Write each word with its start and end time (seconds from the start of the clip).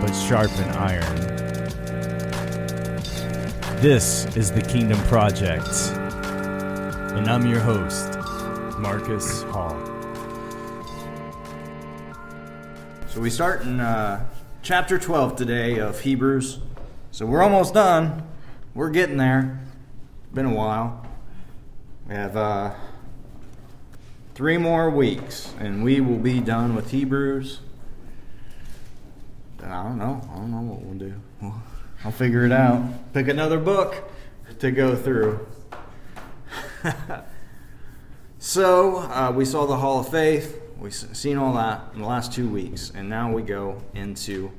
but 0.00 0.12
sharpen 0.12 0.68
iron. 0.76 1.16
This 3.80 4.26
is 4.36 4.52
the 4.52 4.62
Kingdom 4.62 4.98
Project, 5.08 5.68
and 7.16 7.28
I'm 7.28 7.46
your 7.46 7.58
host, 7.58 8.16
Marcus 8.78 9.42
Hall. 9.44 9.76
So 13.08 13.20
we 13.20 13.30
start 13.30 13.62
in 13.62 13.80
uh, 13.80 14.24
chapter 14.62 14.98
12 14.98 15.34
today 15.34 15.78
of 15.78 16.00
Hebrews. 16.00 16.60
So 17.10 17.26
we're 17.26 17.42
almost 17.42 17.74
done. 17.74 18.24
We're 18.74 18.90
getting 18.90 19.16
there. 19.16 19.58
Been 20.32 20.46
a 20.46 20.54
while. 20.54 21.04
We 22.06 22.14
have 22.14 22.36
uh, 22.36 22.74
three 24.34 24.58
more 24.58 24.90
weeks, 24.90 25.52
and 25.58 25.82
we 25.82 26.00
will 26.00 26.18
be 26.18 26.38
done 26.38 26.76
with 26.76 26.92
Hebrews. 26.92 27.60
I 29.62 29.82
don't 29.82 29.98
know. 29.98 30.20
I 30.30 30.36
don't 30.36 30.50
know 30.50 30.60
what 30.60 30.82
we'll 30.82 30.98
do. 30.98 31.14
I'll 32.04 32.12
figure 32.12 32.44
it 32.44 32.52
out. 32.52 33.12
Pick 33.12 33.28
another 33.28 33.58
book 33.58 34.10
to 34.60 34.70
go 34.70 34.94
through. 34.94 35.46
so 38.38 38.98
uh, 38.98 39.32
we 39.34 39.44
saw 39.44 39.66
the 39.66 39.76
Hall 39.76 40.00
of 40.00 40.08
Faith. 40.08 40.60
We've 40.78 40.94
seen 40.94 41.38
all 41.38 41.54
that 41.54 41.82
in 41.94 42.00
the 42.02 42.06
last 42.06 42.32
two 42.32 42.48
weeks, 42.48 42.92
and 42.94 43.08
now 43.08 43.32
we 43.32 43.42
go 43.42 43.82
into 43.94 44.52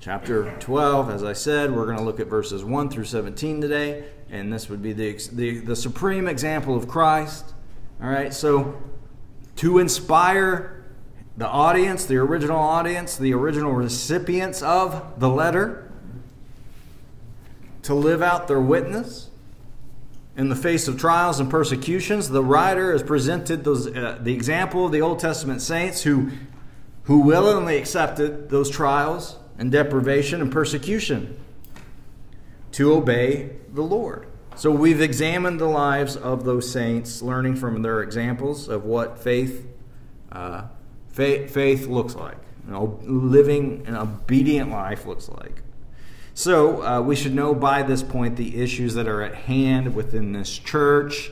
chapter 0.00 0.56
12. 0.60 1.10
As 1.10 1.22
I 1.22 1.34
said, 1.34 1.74
we're 1.74 1.84
going 1.84 1.98
to 1.98 2.04
look 2.04 2.20
at 2.20 2.28
verses 2.28 2.64
1 2.64 2.88
through 2.88 3.04
17 3.04 3.60
today, 3.60 4.04
and 4.30 4.50
this 4.52 4.70
would 4.70 4.80
be 4.80 4.94
the, 4.94 5.18
the, 5.32 5.58
the 5.58 5.76
supreme 5.76 6.26
example 6.26 6.74
of 6.74 6.88
Christ. 6.88 7.52
All 8.02 8.08
right, 8.08 8.32
so 8.32 8.80
to 9.56 9.78
inspire 9.78 10.75
the 11.36 11.46
audience, 11.46 12.06
the 12.06 12.16
original 12.16 12.58
audience, 12.58 13.16
the 13.16 13.34
original 13.34 13.72
recipients 13.72 14.62
of 14.62 15.20
the 15.20 15.28
letter, 15.28 15.90
to 17.82 17.94
live 17.94 18.22
out 18.22 18.48
their 18.48 18.60
witness 18.60 19.30
in 20.36 20.48
the 20.48 20.56
face 20.56 20.88
of 20.88 20.98
trials 20.98 21.38
and 21.40 21.50
persecutions. 21.50 22.28
The 22.28 22.42
writer 22.42 22.92
has 22.92 23.02
presented 23.02 23.64
those, 23.64 23.86
uh, 23.86 24.18
the 24.20 24.34
example 24.34 24.86
of 24.86 24.92
the 24.92 25.00
Old 25.00 25.18
Testament 25.18 25.62
saints 25.62 26.02
who, 26.02 26.30
who 27.04 27.20
willingly 27.20 27.76
accepted 27.76 28.50
those 28.50 28.70
trials 28.70 29.36
and 29.58 29.70
deprivation 29.70 30.40
and 30.42 30.50
persecution 30.50 31.38
to 32.72 32.92
obey 32.92 33.50
the 33.72 33.82
Lord. 33.82 34.26
So 34.56 34.70
we've 34.70 35.00
examined 35.00 35.60
the 35.60 35.66
lives 35.66 36.16
of 36.16 36.44
those 36.44 36.70
saints, 36.70 37.20
learning 37.22 37.56
from 37.56 37.82
their 37.82 38.02
examples 38.02 38.68
of 38.68 38.84
what 38.84 39.18
faith, 39.18 39.66
uh, 40.32 40.64
faith, 41.16 41.50
faith 41.50 41.86
looks 41.86 42.14
like, 42.14 42.36
you 42.66 42.72
know, 42.72 43.00
living 43.02 43.82
an 43.86 43.96
obedient 43.96 44.70
life 44.70 45.06
looks 45.06 45.30
like. 45.30 45.62
So 46.34 46.82
uh, 46.82 47.00
we 47.00 47.16
should 47.16 47.34
know 47.34 47.54
by 47.54 47.82
this 47.82 48.02
point 48.02 48.36
the 48.36 48.60
issues 48.62 48.92
that 48.94 49.08
are 49.08 49.22
at 49.22 49.34
hand 49.34 49.94
within 49.94 50.32
this 50.32 50.58
church, 50.58 51.30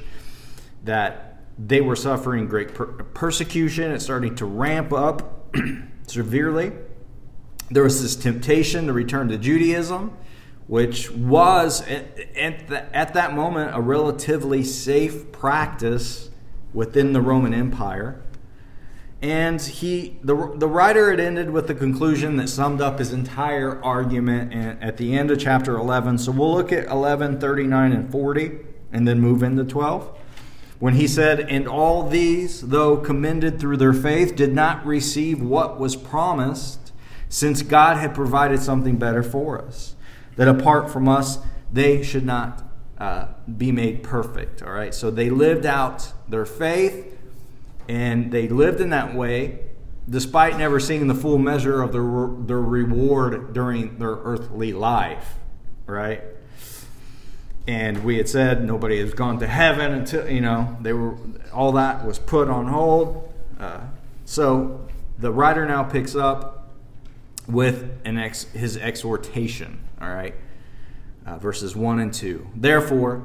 that 0.84 1.42
they 1.58 1.82
were 1.82 1.96
suffering 1.96 2.48
great 2.48 2.74
per- 2.74 2.86
persecution. 2.86 3.92
It's 3.92 4.04
starting 4.04 4.34
to 4.36 4.46
ramp 4.46 4.94
up 4.94 5.54
severely. 6.06 6.72
There 7.70 7.82
was 7.82 8.00
this 8.00 8.16
temptation 8.16 8.86
to 8.86 8.94
return 8.94 9.28
to 9.28 9.36
Judaism, 9.36 10.16
which 10.66 11.10
was 11.10 11.82
at, 11.82 12.68
the, 12.68 12.96
at 12.96 13.12
that 13.12 13.34
moment 13.34 13.76
a 13.76 13.82
relatively 13.82 14.64
safe 14.64 15.30
practice 15.30 16.30
within 16.72 17.12
the 17.12 17.20
Roman 17.20 17.52
Empire. 17.52 18.22
And 19.24 19.58
he, 19.58 20.18
the, 20.22 20.34
the 20.54 20.68
writer 20.68 21.10
had 21.10 21.18
ended 21.18 21.48
with 21.48 21.66
the 21.66 21.74
conclusion 21.74 22.36
that 22.36 22.48
summed 22.50 22.82
up 22.82 22.98
his 22.98 23.14
entire 23.14 23.82
argument 23.82 24.52
at 24.82 24.98
the 24.98 25.16
end 25.16 25.30
of 25.30 25.38
chapter 25.38 25.78
11. 25.78 26.18
So 26.18 26.30
we'll 26.30 26.52
look 26.52 26.70
at 26.72 26.88
11, 26.88 27.40
39, 27.40 27.92
and 27.92 28.12
40, 28.12 28.58
and 28.92 29.08
then 29.08 29.20
move 29.20 29.42
into 29.42 29.64
12. 29.64 30.14
When 30.78 30.96
he 30.96 31.08
said, 31.08 31.40
And 31.40 31.66
all 31.66 32.06
these, 32.06 32.60
though 32.60 32.98
commended 32.98 33.58
through 33.58 33.78
their 33.78 33.94
faith, 33.94 34.36
did 34.36 34.52
not 34.52 34.84
receive 34.84 35.40
what 35.40 35.80
was 35.80 35.96
promised, 35.96 36.92
since 37.30 37.62
God 37.62 37.96
had 37.96 38.14
provided 38.14 38.60
something 38.60 38.98
better 38.98 39.22
for 39.22 39.58
us, 39.58 39.96
that 40.36 40.48
apart 40.48 40.90
from 40.90 41.08
us, 41.08 41.38
they 41.72 42.02
should 42.02 42.26
not 42.26 42.62
uh, 42.98 43.28
be 43.56 43.72
made 43.72 44.02
perfect. 44.02 44.62
All 44.62 44.72
right, 44.72 44.92
so 44.92 45.10
they 45.10 45.30
lived 45.30 45.64
out 45.64 46.12
their 46.28 46.44
faith 46.44 47.13
and 47.88 48.32
they 48.32 48.48
lived 48.48 48.80
in 48.80 48.90
that 48.90 49.14
way 49.14 49.60
despite 50.08 50.58
never 50.58 50.78
seeing 50.78 51.06
the 51.06 51.14
full 51.14 51.38
measure 51.38 51.82
of 51.82 51.92
their, 51.92 52.28
their 52.46 52.60
reward 52.60 53.52
during 53.54 53.98
their 53.98 54.16
earthly 54.16 54.72
life, 54.72 55.34
right? 55.86 56.22
And 57.66 58.04
we 58.04 58.18
had 58.18 58.28
said 58.28 58.64
nobody 58.64 59.00
has 59.00 59.14
gone 59.14 59.38
to 59.38 59.46
heaven 59.46 59.92
until, 59.92 60.28
you 60.28 60.42
know, 60.42 60.76
they 60.82 60.92
were, 60.92 61.16
all 61.52 61.72
that 61.72 62.04
was 62.04 62.18
put 62.18 62.48
on 62.48 62.66
hold. 62.66 63.32
Uh, 63.58 63.80
so 64.26 64.86
the 65.18 65.32
writer 65.32 65.64
now 65.64 65.82
picks 65.82 66.14
up 66.14 66.74
with 67.48 67.98
an 68.04 68.18
ex, 68.18 68.44
his 68.52 68.76
exhortation, 68.76 69.82
all 70.00 70.08
right? 70.08 70.34
Uh, 71.26 71.38
verses 71.38 71.74
1 71.74 72.00
and 72.00 72.12
2. 72.12 72.46
Therefore, 72.54 73.24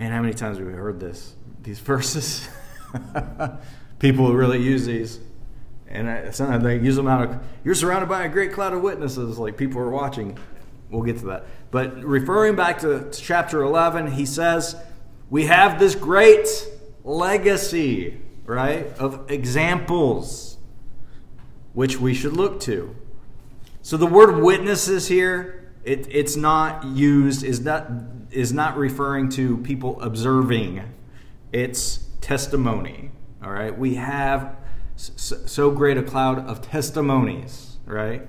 man, 0.00 0.12
how 0.12 0.22
many 0.22 0.32
times 0.32 0.56
have 0.56 0.66
we 0.66 0.72
heard 0.72 0.98
this? 0.98 1.34
These 1.62 1.78
verses. 1.80 2.48
People 3.98 4.34
really 4.34 4.60
use 4.60 4.86
these, 4.86 5.20
and 5.88 6.34
sometimes 6.34 6.64
they 6.64 6.78
use 6.78 6.96
them 6.96 7.06
out 7.06 7.28
of. 7.28 7.38
You're 7.64 7.74
surrounded 7.74 8.08
by 8.08 8.24
a 8.24 8.28
great 8.28 8.52
cloud 8.52 8.72
of 8.72 8.80
witnesses, 8.80 9.38
like 9.38 9.58
people 9.58 9.80
are 9.80 9.90
watching. 9.90 10.38
We'll 10.88 11.02
get 11.02 11.18
to 11.18 11.26
that. 11.26 11.46
But 11.70 12.02
referring 12.02 12.56
back 12.56 12.80
to, 12.80 13.10
to 13.10 13.20
chapter 13.20 13.62
11, 13.62 14.12
he 14.12 14.24
says, 14.24 14.74
"We 15.28 15.46
have 15.46 15.78
this 15.78 15.94
great 15.94 16.48
legacy, 17.04 18.22
right, 18.46 18.86
of 18.98 19.30
examples, 19.30 20.56
which 21.74 22.00
we 22.00 22.14
should 22.14 22.32
look 22.32 22.58
to." 22.60 22.96
So 23.82 23.98
the 23.98 24.06
word 24.06 24.42
witnesses 24.42 25.08
here, 25.08 25.72
it, 25.84 26.06
it's 26.10 26.36
not 26.36 26.86
used 26.86 27.44
is 27.44 27.60
not 27.60 27.90
is 28.30 28.52
not 28.52 28.76
referring 28.76 29.28
to 29.30 29.58
people 29.58 30.00
observing. 30.00 30.82
It's 31.52 32.06
testimony. 32.20 33.10
All 33.42 33.50
right, 33.50 33.76
we 33.76 33.94
have 33.94 34.56
so 34.96 35.70
great 35.70 35.96
a 35.96 36.02
cloud 36.02 36.38
of 36.38 36.60
testimonies. 36.62 37.78
Right. 37.86 38.26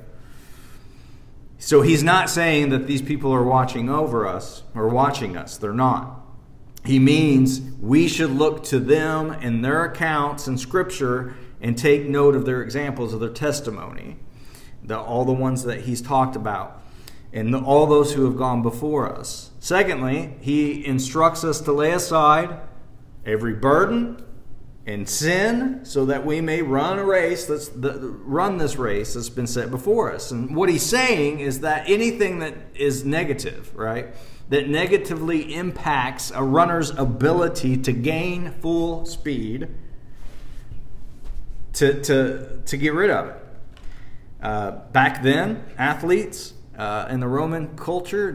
So 1.59 1.81
he's 1.81 2.03
not 2.03 2.29
saying 2.29 2.69
that 2.69 2.87
these 2.87 3.01
people 3.01 3.31
are 3.31 3.43
watching 3.43 3.89
over 3.89 4.25
us 4.27 4.63
or 4.73 4.87
watching 4.87 5.37
us. 5.37 5.57
They're 5.57 5.73
not. 5.73 6.19
He 6.83 6.97
means 6.97 7.61
we 7.79 8.07
should 8.07 8.31
look 8.31 8.63
to 8.65 8.79
them 8.79 9.29
and 9.29 9.63
their 9.63 9.85
accounts 9.85 10.47
in 10.47 10.57
Scripture 10.57 11.35
and 11.61 11.77
take 11.77 12.07
note 12.07 12.35
of 12.35 12.45
their 12.45 12.63
examples 12.63 13.13
of 13.13 13.19
their 13.19 13.29
testimony 13.29 14.17
the, 14.83 14.99
all 14.99 15.25
the 15.25 15.33
ones 15.33 15.63
that 15.63 15.81
he's 15.81 16.01
talked 16.01 16.35
about, 16.35 16.81
and 17.31 17.53
the, 17.53 17.59
all 17.59 17.85
those 17.85 18.13
who 18.13 18.25
have 18.25 18.37
gone 18.37 18.61
before 18.61 19.13
us. 19.13 19.50
Secondly, 19.61 20.33
he 20.41 20.83
instructs 20.83 21.43
us 21.43 21.61
to 21.61 21.71
lay 21.71 21.91
aside 21.91 22.59
every 23.27 23.53
burden 23.53 24.25
and 24.87 25.07
sin 25.07 25.85
so 25.85 26.03
that 26.05 26.25
we 26.25 26.41
may 26.41 26.63
run 26.63 26.97
a 26.97 27.05
race 27.05 27.45
that's 27.45 27.67
the, 27.67 27.99
run 28.25 28.57
this 28.57 28.75
race 28.75 29.13
that's 29.13 29.29
been 29.29 29.45
set 29.45 29.69
before 29.69 30.11
us. 30.11 30.31
And 30.31 30.55
what 30.55 30.67
he's 30.67 30.81
saying 30.81 31.41
is 31.41 31.59
that 31.59 31.87
anything 31.87 32.39
that 32.39 32.55
is 32.73 33.05
negative 33.05 33.71
right 33.75 34.15
that 34.49 34.67
negatively 34.67 35.53
impacts 35.53 36.31
a 36.31 36.43
runner's 36.43 36.89
ability 36.89 37.77
to 37.77 37.91
gain 37.91 38.51
full 38.61 39.05
speed 39.05 39.67
to, 41.73 42.01
to, 42.01 42.59
to 42.65 42.77
get 42.77 42.95
rid 42.95 43.11
of 43.11 43.27
it. 43.27 43.35
Uh, 44.41 44.71
back 44.91 45.21
then 45.21 45.63
athletes 45.77 46.55
uh, 46.75 47.05
in 47.11 47.19
the 47.19 47.27
roman 47.27 47.77
culture 47.77 48.31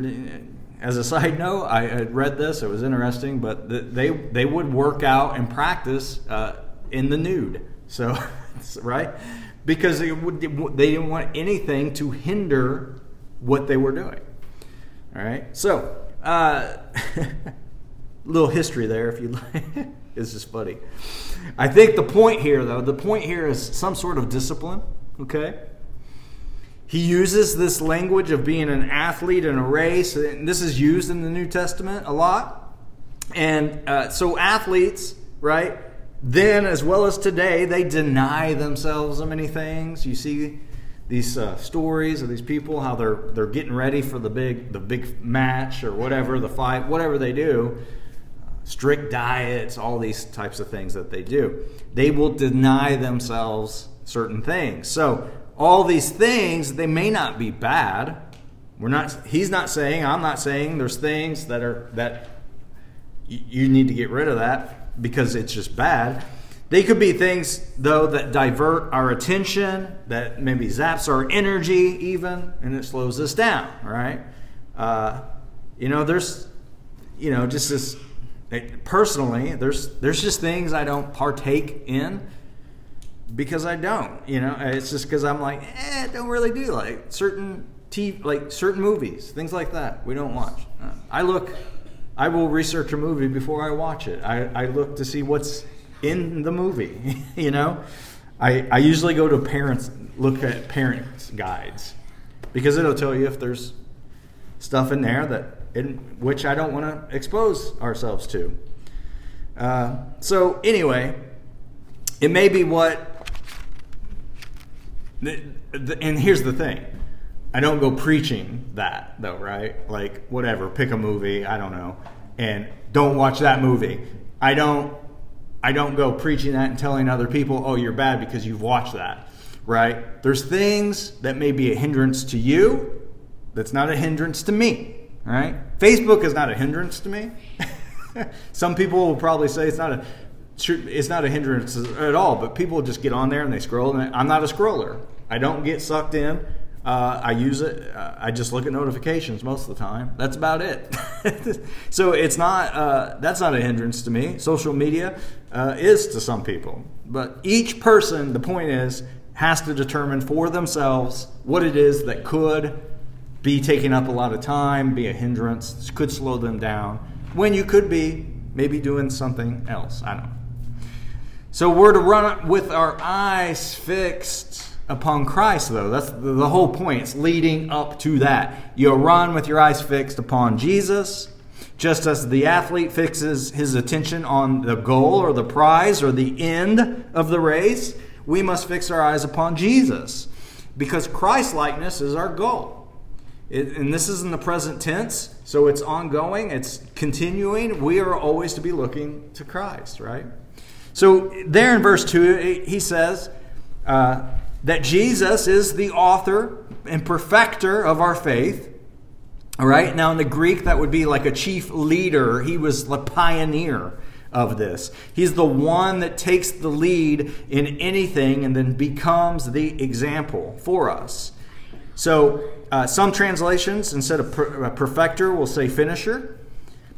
as 0.81 0.97
a 0.97 1.05
side 1.05 1.39
note, 1.39 1.67
I 1.67 1.87
had 1.87 2.15
read 2.15 2.39
this; 2.39 2.63
it 2.63 2.69
was 2.69 2.83
interesting. 2.83 3.39
But 3.39 3.69
they 3.69 4.11
they 4.11 4.45
would 4.45 4.73
work 4.73 5.03
out 5.03 5.37
and 5.37 5.49
practice 5.49 6.21
uh, 6.29 6.57
in 6.91 7.11
the 7.11 7.17
nude. 7.17 7.67
So, 7.89 8.17
right, 8.83 9.11
because 9.65 9.99
they, 10.01 10.13
would, 10.13 10.41
they 10.41 10.91
didn't 10.91 11.09
want 11.09 11.31
anything 11.37 11.95
to 11.95 12.11
hinder 12.11 13.01
what 13.41 13.69
they 13.69 13.77
were 13.77 13.93
doing. 13.93 14.21
All 15.15 15.23
right, 15.23 15.57
so 15.57 16.05
uh, 16.23 16.77
little 18.25 18.49
history 18.49 18.87
there, 18.87 19.09
if 19.09 19.21
you 19.21 19.29
like. 19.29 19.65
it's 20.17 20.33
just 20.33 20.51
funny. 20.51 20.79
I 21.57 21.69
think 21.69 21.97
the 21.97 22.03
point 22.03 22.41
here, 22.41 22.65
though, 22.65 22.81
the 22.81 22.95
point 22.95 23.25
here 23.25 23.47
is 23.47 23.65
some 23.65 23.95
sort 23.95 24.19
of 24.19 24.29
discipline. 24.29 24.83
Okay 25.21 25.55
he 26.87 27.01
uses 27.01 27.57
this 27.57 27.81
language 27.81 28.31
of 28.31 28.45
being 28.45 28.69
an 28.69 28.91
athlete 28.91 29.45
in 29.45 29.59
a 29.59 29.67
race, 29.67 30.15
and 30.15 30.49
this 30.49 30.63
is 30.63 30.81
used 30.81 31.11
in 31.11 31.23
the 31.23 31.31
New 31.31 31.47
Testament 31.47 32.07
a 32.07 32.13
lot. 32.13 32.77
And 33.35 33.89
uh, 33.89 34.09
so, 34.11 34.39
athletes, 34.39 35.17
right, 35.41 35.79
then 36.23 36.65
as 36.65 36.85
well 36.85 37.05
as 37.05 37.19
today, 37.19 37.65
they 37.65 37.83
deny 37.83 38.55
themselves 38.55 39.19
of 39.19 39.29
many 39.29 39.49
things. 39.49 40.07
You 40.07 40.15
see 40.15 40.61
these 41.09 41.39
uh, 41.39 41.57
stories 41.57 42.23
of 42.23 42.29
these 42.29 42.43
people 42.43 42.81
how 42.81 42.97
they're 42.97 43.31
they're 43.33 43.47
getting 43.47 43.73
ready 43.73 44.03
for 44.03 44.19
the 44.19 44.31
big 44.31 44.73
the 44.73 44.81
big 44.81 45.25
match 45.25 45.85
or 45.85 45.93
whatever 45.93 46.41
the 46.41 46.49
fight 46.49 46.89
whatever 46.89 47.17
they 47.17 47.33
do 47.33 47.79
strict 48.65 49.11
diets 49.13 49.79
all 49.79 49.99
these 50.01 50.25
types 50.25 50.59
of 50.59 50.69
things 50.69 50.95
that 50.95 51.11
they 51.11 51.23
do 51.23 51.65
they 51.95 52.11
will 52.11 52.33
deny 52.33 52.97
themselves 52.97 53.89
certain 54.05 54.43
things 54.43 54.89
so 54.89 55.31
all 55.57 55.85
these 55.85 56.11
things, 56.11 56.75
they 56.75 56.87
may 56.87 57.11
not 57.11 57.39
be 57.39 57.51
bad. 57.51 58.23
We're 58.79 58.89
not 58.89 59.27
he's 59.27 59.51
not 59.51 59.71
saying, 59.71 60.05
I'm 60.05 60.21
not 60.21 60.39
saying 60.39 60.79
there's 60.79 60.97
things 60.97 61.47
that 61.47 61.63
are 61.63 61.91
that 61.95 62.29
you 63.27 63.69
need 63.69 63.89
to 63.89 63.95
get 63.95 64.11
rid 64.11 64.29
of 64.29 64.37
that 64.37 65.01
because 65.01 65.35
it's 65.35 65.53
just 65.53 65.75
bad. 65.75 66.25
They 66.69 66.83
could 66.83 66.99
be 66.99 67.13
things 67.13 67.71
though 67.79 68.09
that 68.09 68.33
divert 68.33 68.93
our 68.93 69.11
attention, 69.11 69.97
that 70.09 70.43
maybe 70.43 70.67
zaps 70.67 71.09
our 71.09 71.31
energy 71.31 71.97
even, 72.09 72.53
and 72.61 72.75
it 72.75 72.85
slows 72.85 73.19
us 73.21 73.35
down, 73.35 73.73
right? 73.83 74.21
Uh, 74.77 75.23
you 75.79 75.89
know, 75.89 76.05
there's 76.05 76.49
you 77.19 77.31
know, 77.31 77.47
just 77.47 77.71
this 77.71 77.97
personally, 78.85 79.55
there's 79.55 79.99
there's 80.01 80.21
just 80.21 80.41
things 80.41 80.73
I 80.73 80.85
don't 80.85 81.13
partake 81.15 81.85
in 81.87 82.27
because 83.35 83.67
I 83.67 83.77
don't. 83.77 84.21
You 84.29 84.41
know, 84.41 84.57
it's 84.59 84.91
just 84.91 85.05
because 85.05 85.25
I'm 85.25 85.41
like, 85.41 85.63
eh, 85.63 86.07
don't 86.09 86.29
really 86.29 86.53
do 86.53 86.73
like 86.73 87.07
certain 87.09 87.67
TV, 87.91 88.25
like 88.25 88.53
certain 88.53 88.83
movies, 88.83 89.31
things 89.31 89.53
like 89.53 89.73
that. 89.73 90.07
We 90.07 90.15
don't 90.15 90.35
watch. 90.35 90.67
I 91.11 91.23
look, 91.23 91.55
I 92.17 92.29
will 92.29 92.49
research 92.49 92.93
a 92.93 92.97
movie 92.97 93.29
before 93.29 93.67
I 93.67 93.75
watch 93.75 94.09
it. 94.09 94.23
I, 94.23 94.47
I 94.55 94.67
look 94.67 94.97
to 94.97 95.05
see 95.05 95.23
what's 95.23 95.65
in 96.03 96.43
the 96.43 96.53
movie. 96.53 97.25
you 97.37 97.51
know, 97.51 97.83
I 98.39 98.67
I 98.71 98.79
usually 98.79 99.15
go 99.15 99.29
to 99.29 99.39
parents 99.39 99.91
look 100.17 100.43
at 100.43 100.69
parents 100.69 101.31
guides 101.31 101.95
because 102.53 102.79
it'll 102.79 102.95
tell 102.95 103.15
you 103.15 103.27
if 103.27 103.39
there's 103.39 103.75
stuff 104.59 104.93
in 104.93 105.03
there 105.03 105.27
that 105.27 105.57
in 105.75 105.99
which 106.21 106.45
I 106.47 106.55
don't 106.55 106.73
want 106.73 107.11
to 107.11 107.15
expose 107.15 107.79
ourselves 107.81 108.27
to. 108.29 108.57
Uh, 109.57 109.97
so 110.21 110.61
anyway, 110.65 111.15
it 112.21 112.31
may 112.31 112.49
be 112.49 112.65
what 112.65 113.16
and 115.23 116.19
here's 116.19 116.43
the 116.43 116.53
thing 116.53 116.85
I 117.55 117.61
don't 117.61 117.81
go 117.81 117.91
preaching 117.91 118.71
that 118.75 119.15
though, 119.19 119.37
right? 119.37 119.89
Like 119.91 120.27
whatever, 120.29 120.69
pick 120.69 120.91
a 120.91 120.97
movie, 120.97 121.47
I 121.47 121.57
don't 121.57 121.73
know, 121.73 121.97
and 122.39 122.69
don't 122.93 123.17
watch 123.17 123.41
that 123.41 123.63
movie. 123.63 124.01
I 124.41 124.55
don't 124.55 124.95
I 125.63 125.73
don't 125.73 125.97
go 125.97 126.13
preaching 126.13 126.53
that 126.53 126.71
and 126.71 126.79
telling 126.79 127.09
other 127.09 127.27
people, 127.27 127.63
"Oh, 127.65 127.77
you're 127.77 127.93
bad 127.93 128.21
because 128.21 128.47
you've 128.47 128.63
watched 128.63 128.95
that." 128.95 129.29
Right? 129.65 130.23
There's 130.23 130.45
things 130.45 131.13
that 131.23 131.37
may 131.37 131.51
be 131.51 131.73
a 131.73 131.75
hindrance 131.75 132.25
to 132.25 132.39
you 132.39 133.03
that's 133.55 133.73
not 133.73 133.89
a 133.91 133.97
hindrance 133.97 134.43
to 134.45 134.53
me, 134.53 134.95
right? 135.25 135.57
Facebook 135.79 136.23
is 136.25 136.35
not 136.35 136.51
a 136.51 136.55
hindrance 136.55 137.01
to 137.01 137.09
me. 137.09 137.33
Some 138.53 138.75
people 138.75 139.07
will 139.07 139.17
probably 139.17 139.49
say 139.49 139.67
it's 139.67 139.79
not 139.79 139.93
a 139.93 140.05
it's 140.59 141.09
not 141.09 141.25
a 141.25 141.29
hindrance 141.29 141.77
at 141.77 142.15
all, 142.15 142.37
but 142.37 142.55
people 142.55 142.83
just 142.83 143.03
get 143.03 143.13
on 143.13 143.29
there 143.29 143.43
and 143.43 143.53
they 143.53 143.61
scroll. 143.61 143.97
And 143.97 144.15
I'm 144.15 144.29
not 144.29 144.43
a 144.43 144.47
scroller. 144.47 145.01
I 145.29 145.39
don't 145.39 145.65
get 145.65 145.83
sucked 145.83 146.15
in. 146.15 146.45
Uh, 146.85 147.21
I 147.23 147.33
use 147.33 147.63
it. 147.63 147.95
Uh, 147.95 148.15
I 148.17 148.31
just 148.31 148.53
look 148.53 148.65
at 148.65 148.73
notifications 148.73 149.43
most 149.43 149.69
of 149.69 149.77
the 149.77 149.85
time. 149.85 150.15
That's 150.17 150.37
about 150.37 150.63
it. 150.63 150.97
so 151.91 152.13
it's 152.13 152.39
not. 152.39 152.73
Uh, 152.75 153.17
that's 153.19 153.41
not 153.41 153.55
a 153.55 153.61
hindrance 153.61 154.03
to 154.03 154.11
me. 154.11 154.39
Social 154.39 154.73
media 154.73 155.19
uh, 155.51 155.75
is 155.79 156.07
to 156.09 156.21
some 156.21 156.45
people, 156.45 156.85
but 157.05 157.41
each 157.43 157.81
person. 157.81 158.33
The 158.33 158.41
point 158.41 158.71
is 158.71 159.03
has 159.33 159.61
to 159.63 159.75
determine 159.75 160.21
for 160.21 160.49
themselves 160.49 161.27
what 161.43 161.63
it 161.63 161.77
is 161.77 162.05
that 162.05 162.25
could 162.25 162.81
be 163.43 163.61
taking 163.61 163.93
up 163.93 164.09
a 164.09 164.11
lot 164.13 164.33
of 164.33 164.41
time, 164.41 164.95
be 164.95 165.09
a 165.09 165.13
hindrance, 165.13 165.91
could 165.91 166.11
slow 166.11 166.39
them 166.39 166.59
down. 166.59 166.97
When 167.35 167.53
you 167.53 167.65
could 167.65 167.91
be 167.91 168.27
maybe 168.57 168.81
doing 168.81 169.11
something 169.11 169.67
else. 169.69 170.03
I 170.03 170.15
don't 170.15 170.25
know. 170.25 170.36
So 171.57 171.71
we're 171.71 171.93
to 171.93 172.01
run 172.01 172.49
with 172.49 172.71
our 172.71 173.01
eyes 173.01 173.75
fixed 173.75 174.63
upon 174.91 175.25
Christ, 175.25 175.71
though. 175.71 175.89
That's 175.89 176.11
the 176.11 176.51
whole 176.51 176.69
point. 176.69 177.01
It's 177.01 177.15
leading 177.15 177.71
up 177.71 177.99
to 178.01 178.19
that. 178.19 178.75
You 178.75 178.93
run 178.93 179.33
with 179.33 179.49
your 179.49 179.59
eyes 179.59 179.81
fixed 179.81 180.19
upon 180.19 180.59
Jesus, 180.59 181.29
just 181.79 182.05
as 182.05 182.29
the 182.29 182.45
athlete 182.45 182.93
fixes 182.93 183.53
his 183.53 183.75
attention 183.75 184.23
on 184.27 184.67
the 184.67 184.75
goal 184.75 185.15
or 185.15 185.33
the 185.33 185.45
prize 185.45 186.03
or 186.03 186.13
the 186.13 186.39
end 186.43 187.07
of 187.15 187.31
the 187.31 187.41
race. 187.41 187.97
We 188.27 188.43
must 188.43 188.69
fix 188.69 188.91
our 188.91 189.01
eyes 189.01 189.25
upon 189.25 189.57
Jesus 189.57 190.29
because 190.77 191.09
Christ 191.09 191.55
likeness 191.55 192.03
is 192.03 192.15
our 192.15 192.29
goal. 192.29 192.87
It, 193.49 193.79
and 193.79 193.95
this 193.95 194.11
is 194.11 194.21
in 194.21 194.31
the 194.31 194.37
present 194.37 194.83
tense, 194.83 195.35
so 195.45 195.69
it's 195.69 195.81
ongoing, 195.81 196.51
it's 196.51 196.83
continuing. 196.95 197.83
We 197.83 197.99
are 198.01 198.15
always 198.15 198.53
to 198.53 198.61
be 198.61 198.73
looking 198.73 199.31
to 199.33 199.43
Christ, 199.43 200.01
right? 200.01 200.27
So, 200.97 201.31
there 201.47 201.77
in 201.77 201.83
verse 201.83 202.07
2, 202.07 202.63
he 202.65 202.81
says 202.81 203.29
uh, 203.87 204.31
that 204.65 204.83
Jesus 204.83 205.47
is 205.47 205.75
the 205.75 205.91
author 205.91 206.65
and 206.87 207.05
perfecter 207.05 207.83
of 207.83 208.01
our 208.01 208.15
faith. 208.15 208.75
All 209.59 209.67
right, 209.67 209.95
now 209.95 210.11
in 210.13 210.17
the 210.17 210.25
Greek, 210.25 210.65
that 210.65 210.79
would 210.79 210.91
be 210.91 211.05
like 211.05 211.27
a 211.27 211.31
chief 211.31 211.69
leader. 211.69 212.41
He 212.41 212.57
was 212.57 212.87
the 212.87 212.97
pioneer 212.97 213.99
of 214.33 214.57
this. 214.57 214.91
He's 215.13 215.35
the 215.35 215.45
one 215.45 216.01
that 216.01 216.17
takes 216.17 216.51
the 216.51 216.69
lead 216.69 217.31
in 217.51 217.77
anything 217.79 218.47
and 218.47 218.57
then 218.57 218.73
becomes 218.73 219.53
the 219.53 219.83
example 219.83 220.57
for 220.63 220.89
us. 220.89 221.33
So, 221.95 222.43
uh, 222.73 222.87
some 222.87 223.13
translations, 223.13 223.93
instead 223.93 224.19
of 224.19 224.33
per- 224.33 224.71
perfecter, 224.71 225.31
will 225.31 225.47
say 225.47 225.69
finisher. 225.69 226.39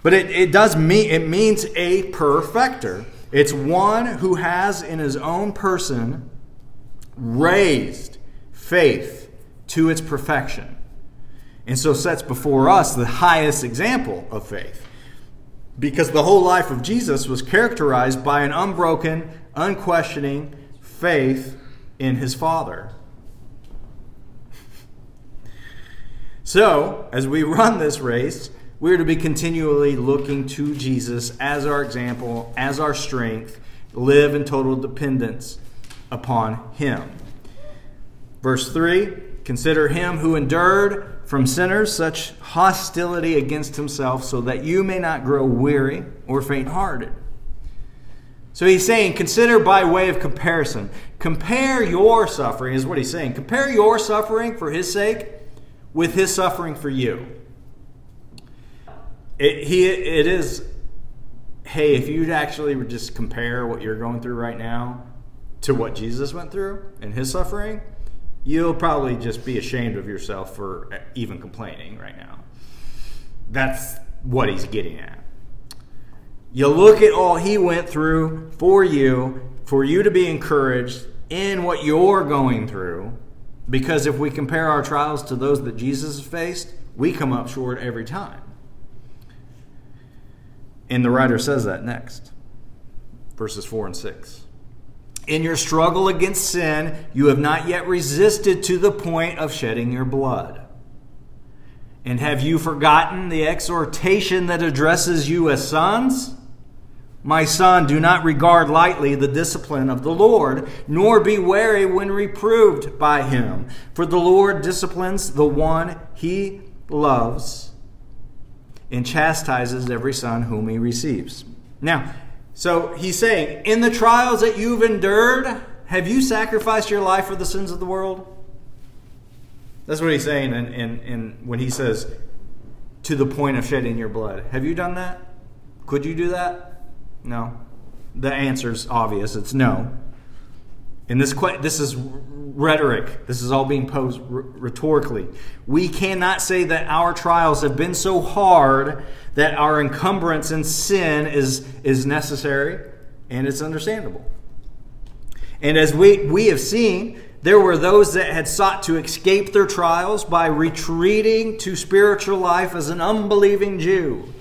But 0.05 0.14
it, 0.14 0.31
it 0.31 0.52
does 0.52 0.76
mean, 0.76 1.11
it 1.11 1.26
means 1.26 1.67
a 1.75 2.05
perfecter. 2.12 3.05
It's 3.30 3.52
one 3.52 4.06
who 4.06 4.37
has 4.37 4.82
in 4.82 4.99
his 4.99 5.16
own 5.16 5.52
person 5.52 6.30
raised 7.16 8.18
faith 8.52 9.30
to 9.68 9.90
its 9.90 10.00
perfection. 10.00 10.76
And 11.66 11.78
so 11.78 11.92
sets 11.92 12.23
before 12.23 12.70
us 12.70 12.94
the 12.94 13.04
highest 13.06 13.62
example 13.62 14.26
of 14.30 14.47
faith. 14.47 14.87
Because 15.78 16.11
the 16.11 16.23
whole 16.23 16.42
life 16.42 16.70
of 16.70 16.82
Jesus 16.82 17.28
was 17.28 17.42
characterized 17.42 18.25
by 18.25 18.42
an 18.42 18.52
unbroken, 18.52 19.30
unquestioning 19.54 20.54
faith 20.80 21.61
in 21.99 22.16
his 22.16 22.35
Father. 22.35 22.92
So, 26.42 27.08
as 27.12 27.28
we 27.28 27.42
run 27.42 27.78
this 27.78 28.00
race, 28.00 28.50
we're 28.80 28.97
to 28.97 29.04
be 29.04 29.16
continually 29.16 29.97
looking 29.97 30.47
to 30.47 30.75
Jesus 30.75 31.37
as 31.40 31.66
our 31.66 31.82
example, 31.82 32.52
as 32.56 32.78
our 32.78 32.94
strength, 32.94 33.61
live 33.92 34.35
in 34.35 34.44
total 34.44 34.76
dependence 34.76 35.58
upon 36.11 36.73
Him. 36.75 37.11
Verse 38.42 38.73
3 38.73 39.14
Consider 39.44 39.88
Him 39.88 40.18
who 40.18 40.37
endured 40.37 41.23
from 41.25 41.47
sinners 41.47 41.92
such 41.92 42.32
hostility 42.38 43.37
against 43.37 43.76
Himself, 43.76 44.23
so 44.23 44.40
that 44.42 44.62
you 44.62 44.85
may 44.85 44.99
not 44.99 45.25
grow 45.25 45.44
weary 45.44 46.04
or 46.26 46.40
faint 46.40 46.68
hearted. 46.68 47.12
So 48.52 48.66
he's 48.66 48.85
saying, 48.85 49.14
consider 49.14 49.61
by 49.61 49.85
way 49.85 50.08
of 50.08 50.18
comparison. 50.18 50.90
Compare 51.20 51.82
your 51.85 52.26
suffering, 52.26 52.75
is 52.75 52.85
what 52.85 52.99
he's 52.99 53.11
saying. 53.11 53.35
Compare 53.35 53.70
your 53.70 54.00
suffering 54.00 54.56
for 54.56 54.73
his 54.73 54.92
sake 54.92 55.28
with 55.94 56.14
his 56.14 56.35
suffering 56.35 56.75
for 56.75 56.88
you. 56.90 57.38
It, 59.38 59.66
he, 59.66 59.87
it 59.87 60.26
is, 60.26 60.64
hey, 61.64 61.95
if 61.95 62.09
you'd 62.09 62.30
actually 62.30 62.75
just 62.87 63.14
compare 63.14 63.66
what 63.66 63.83
you're 63.83 63.99
going 63.99 64.21
through 64.21 64.35
right 64.35 64.59
now 64.59 65.04
to 65.61 65.75
what 65.75 65.95
Jesus 65.95 66.35
went 66.35 66.50
through 66.50 66.92
and 67.00 67.14
his 67.14 67.30
suffering, 67.30 67.80
you'll 68.45 68.75
probably 68.75 69.16
just 69.16 69.45
be 69.45 69.59
ashamed 69.59 69.97
of 69.97 70.09
yourself 70.09 70.57
for 70.57 70.88
even 71.14 71.40
complaining 71.40 71.99
right 71.99 72.16
now. 72.16 72.40
That's 73.50 73.97
what 74.23 74.49
he's 74.49 74.64
getting 74.64 74.99
at. 74.99 75.23
You 76.52 76.68
look 76.68 77.02
at 77.02 77.12
all 77.12 77.37
he 77.37 77.59
went 77.59 77.88
through 77.88 78.50
for 78.52 78.83
you, 78.83 79.40
for 79.64 79.85
you 79.85 80.02
to 80.02 80.11
be 80.11 80.26
encouraged 80.26 81.07
in 81.30 81.62
what 81.62 81.85
you're 81.85 82.25
going 82.25 82.66
through. 82.66 83.16
Because 83.68 84.07
if 84.07 84.18
we 84.18 84.30
compare 84.30 84.68
our 84.68 84.83
trials 84.83 85.23
to 85.25 85.37
those 85.37 85.62
that 85.64 85.76
Jesus 85.76 86.21
faced, 86.21 86.75
we 86.97 87.12
come 87.12 87.33
up 87.33 87.49
short 87.49 87.78
every 87.78 88.04
time. 88.04 88.40
And 90.90 91.04
the 91.04 91.11
writer 91.11 91.38
says 91.38 91.64
that 91.64 91.85
next, 91.85 92.33
verses 93.37 93.64
4 93.64 93.87
and 93.87 93.97
6. 93.97 94.45
In 95.26 95.42
your 95.42 95.57
struggle 95.57 96.09
against 96.09 96.50
sin, 96.50 97.07
you 97.12 97.26
have 97.26 97.38
not 97.38 97.68
yet 97.68 97.87
resisted 97.87 98.62
to 98.64 98.78
the 98.78 98.92
point 98.92 99.38
of 99.38 99.52
shedding 99.52 99.92
your 99.92 100.07
blood. 100.07 100.66
And 102.04 102.21
have 102.21 102.40
you 102.40 102.59
forgotten 102.59 103.28
the 103.28 103.47
exhortation 103.47 104.47
that 104.47 104.62
addresses 104.62 105.28
you 105.28 105.50
as 105.50 105.68
sons? 105.68 106.35
My 107.23 107.45
son, 107.45 107.87
do 107.87 108.00
not 108.00 108.25
regard 108.25 108.71
lightly 108.71 109.14
the 109.14 109.28
discipline 109.28 109.90
of 109.90 110.02
the 110.02 110.12
Lord, 110.14 110.66
nor 110.87 111.21
be 111.21 111.38
wary 111.38 111.85
when 111.85 112.11
reproved 112.11 112.99
by 112.99 113.23
him. 113.23 113.68
For 113.92 114.07
the 114.07 114.18
Lord 114.18 114.62
disciplines 114.62 115.33
the 115.35 115.45
one 115.45 116.00
he 116.14 116.62
loves 116.88 117.68
and 118.90 119.04
chastises 119.04 119.90
every 119.90 120.14
son 120.14 120.42
whom 120.42 120.68
he 120.68 120.78
receives. 120.78 121.45
Now, 121.80 122.14
so 122.54 122.95
he's 122.95 123.18
saying, 123.18 123.64
in 123.66 123.80
the 123.80 123.90
trials 123.90 124.40
that 124.40 124.59
you've 124.59 124.83
endured, 124.83 125.62
have 125.87 126.09
you 126.09 126.21
sacrificed 126.21 126.90
your 126.90 127.00
life 127.00 127.26
for 127.26 127.37
the 127.37 127.47
sins 127.47 127.71
of 127.71 127.80
the 127.80 127.87
world? 127.87 128.26
That's 129.87 130.00
what 130.00 130.12
he's 130.12 130.25
saying 130.25 130.52
and, 130.52 130.75
and, 130.75 131.00
and 131.00 131.47
when 131.47 131.61
he 131.61 131.71
says, 131.71 132.12
to 133.04 133.16
the 133.16 133.26
point 133.26 133.57
of 133.57 133.64
shedding 133.64 133.97
your 133.97 134.09
blood. 134.09 134.45
Have 134.50 134.64
you 134.64 134.75
done 134.75 134.95
that? 134.97 135.21
Could 135.87 136.04
you 136.04 136.14
do 136.14 136.28
that? 136.28 136.83
No. 137.25 137.59
The 138.14 138.33
answer's 138.33 138.88
obvious. 138.88 139.37
It's 139.37 139.54
no. 139.54 139.97
And 141.09 141.21
this 141.21 141.33
this 141.61 141.81
is 141.81 141.97
rhetoric. 141.97 143.27
This 143.27 143.41
is 143.41 143.53
all 143.53 143.65
being 143.65 143.87
posed 143.87 144.21
rhetorically. 144.29 145.27
We 145.67 145.88
cannot 145.88 146.43
say 146.43 146.65
that 146.65 146.87
our 146.88 147.15
trials 147.15 147.62
have 147.62 147.77
been 147.77 147.95
so 147.95 148.21
hard 148.21 149.05
that 149.35 149.55
our 149.55 149.81
encumbrance 149.81 150.50
in 150.50 150.65
sin 150.65 151.27
is 151.27 151.67
is 151.83 152.05
necessary 152.05 152.91
and 153.31 153.47
it's 153.47 153.62
understandable. 153.62 154.25
And 155.62 155.79
as 155.79 155.95
we 155.95 156.27
we 156.27 156.47
have 156.47 156.61
seen, 156.61 157.21
there 157.43 157.61
were 157.61 157.79
those 157.79 158.15
that 158.15 158.33
had 158.33 158.49
sought 158.49 158.83
to 158.85 158.97
escape 158.97 159.53
their 159.53 159.67
trials 159.67 160.25
by 160.25 160.47
retreating 160.47 161.57
to 161.59 161.77
spiritual 161.77 162.38
life 162.38 162.75
as 162.75 162.91
an 162.91 163.00
unbelieving 163.00 163.79
Jew 163.79 164.35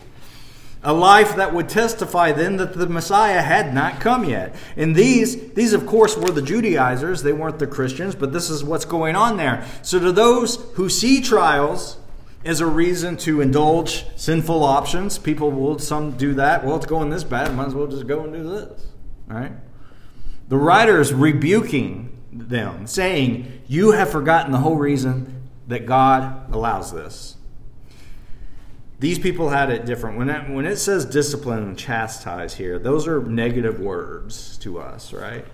a 0.83 0.93
life 0.93 1.35
that 1.35 1.53
would 1.53 1.67
testify 1.69 2.31
then 2.31 2.57
that 2.57 2.73
the 2.73 2.87
Messiah 2.87 3.41
had 3.41 3.73
not 3.73 3.99
come 3.99 4.23
yet. 4.23 4.55
And 4.75 4.95
these, 4.95 5.53
these 5.53 5.73
of 5.73 5.85
course, 5.85 6.15
were 6.15 6.31
the 6.31 6.41
Judaizers. 6.41 7.23
They 7.23 7.33
weren't 7.33 7.59
the 7.59 7.67
Christians, 7.67 8.15
but 8.15 8.31
this 8.31 8.49
is 8.49 8.63
what's 8.63 8.85
going 8.85 9.15
on 9.15 9.37
there. 9.37 9.65
So, 9.81 9.99
to 9.99 10.11
those 10.11 10.57
who 10.73 10.89
see 10.89 11.21
trials 11.21 11.97
as 12.45 12.61
a 12.61 12.65
reason 12.65 13.17
to 13.17 13.41
indulge 13.41 14.05
sinful 14.15 14.63
options, 14.63 15.17
people 15.17 15.51
will 15.51 15.79
some 15.79 16.11
do 16.11 16.35
that. 16.35 16.63
Well, 16.63 16.75
it's 16.75 16.85
going 16.85 17.09
this 17.09 17.23
bad, 17.23 17.53
might 17.55 17.67
as 17.67 17.75
well 17.75 17.87
just 17.87 18.07
go 18.07 18.23
and 18.23 18.33
do 18.33 18.43
this. 18.43 18.87
Right? 19.27 19.51
The 20.47 20.57
writer 20.57 21.01
is 21.01 21.13
rebuking 21.13 22.17
them, 22.31 22.87
saying, 22.87 23.63
You 23.67 23.91
have 23.91 24.09
forgotten 24.09 24.51
the 24.51 24.59
whole 24.59 24.77
reason 24.77 25.49
that 25.67 25.85
God 25.85 26.53
allows 26.53 26.93
this. 26.93 27.36
These 28.99 29.19
people 29.19 29.49
had 29.49 29.69
it 29.69 29.85
different. 29.85 30.17
When 30.17 30.29
it, 30.29 30.49
when 30.49 30.65
it 30.65 30.77
says 30.77 31.05
discipline 31.05 31.63
and 31.63 31.77
chastise 31.77 32.55
here, 32.55 32.79
those 32.79 33.07
are 33.07 33.21
negative 33.21 33.79
words 33.79 34.57
to 34.59 34.79
us, 34.79 35.13
right? 35.13 35.45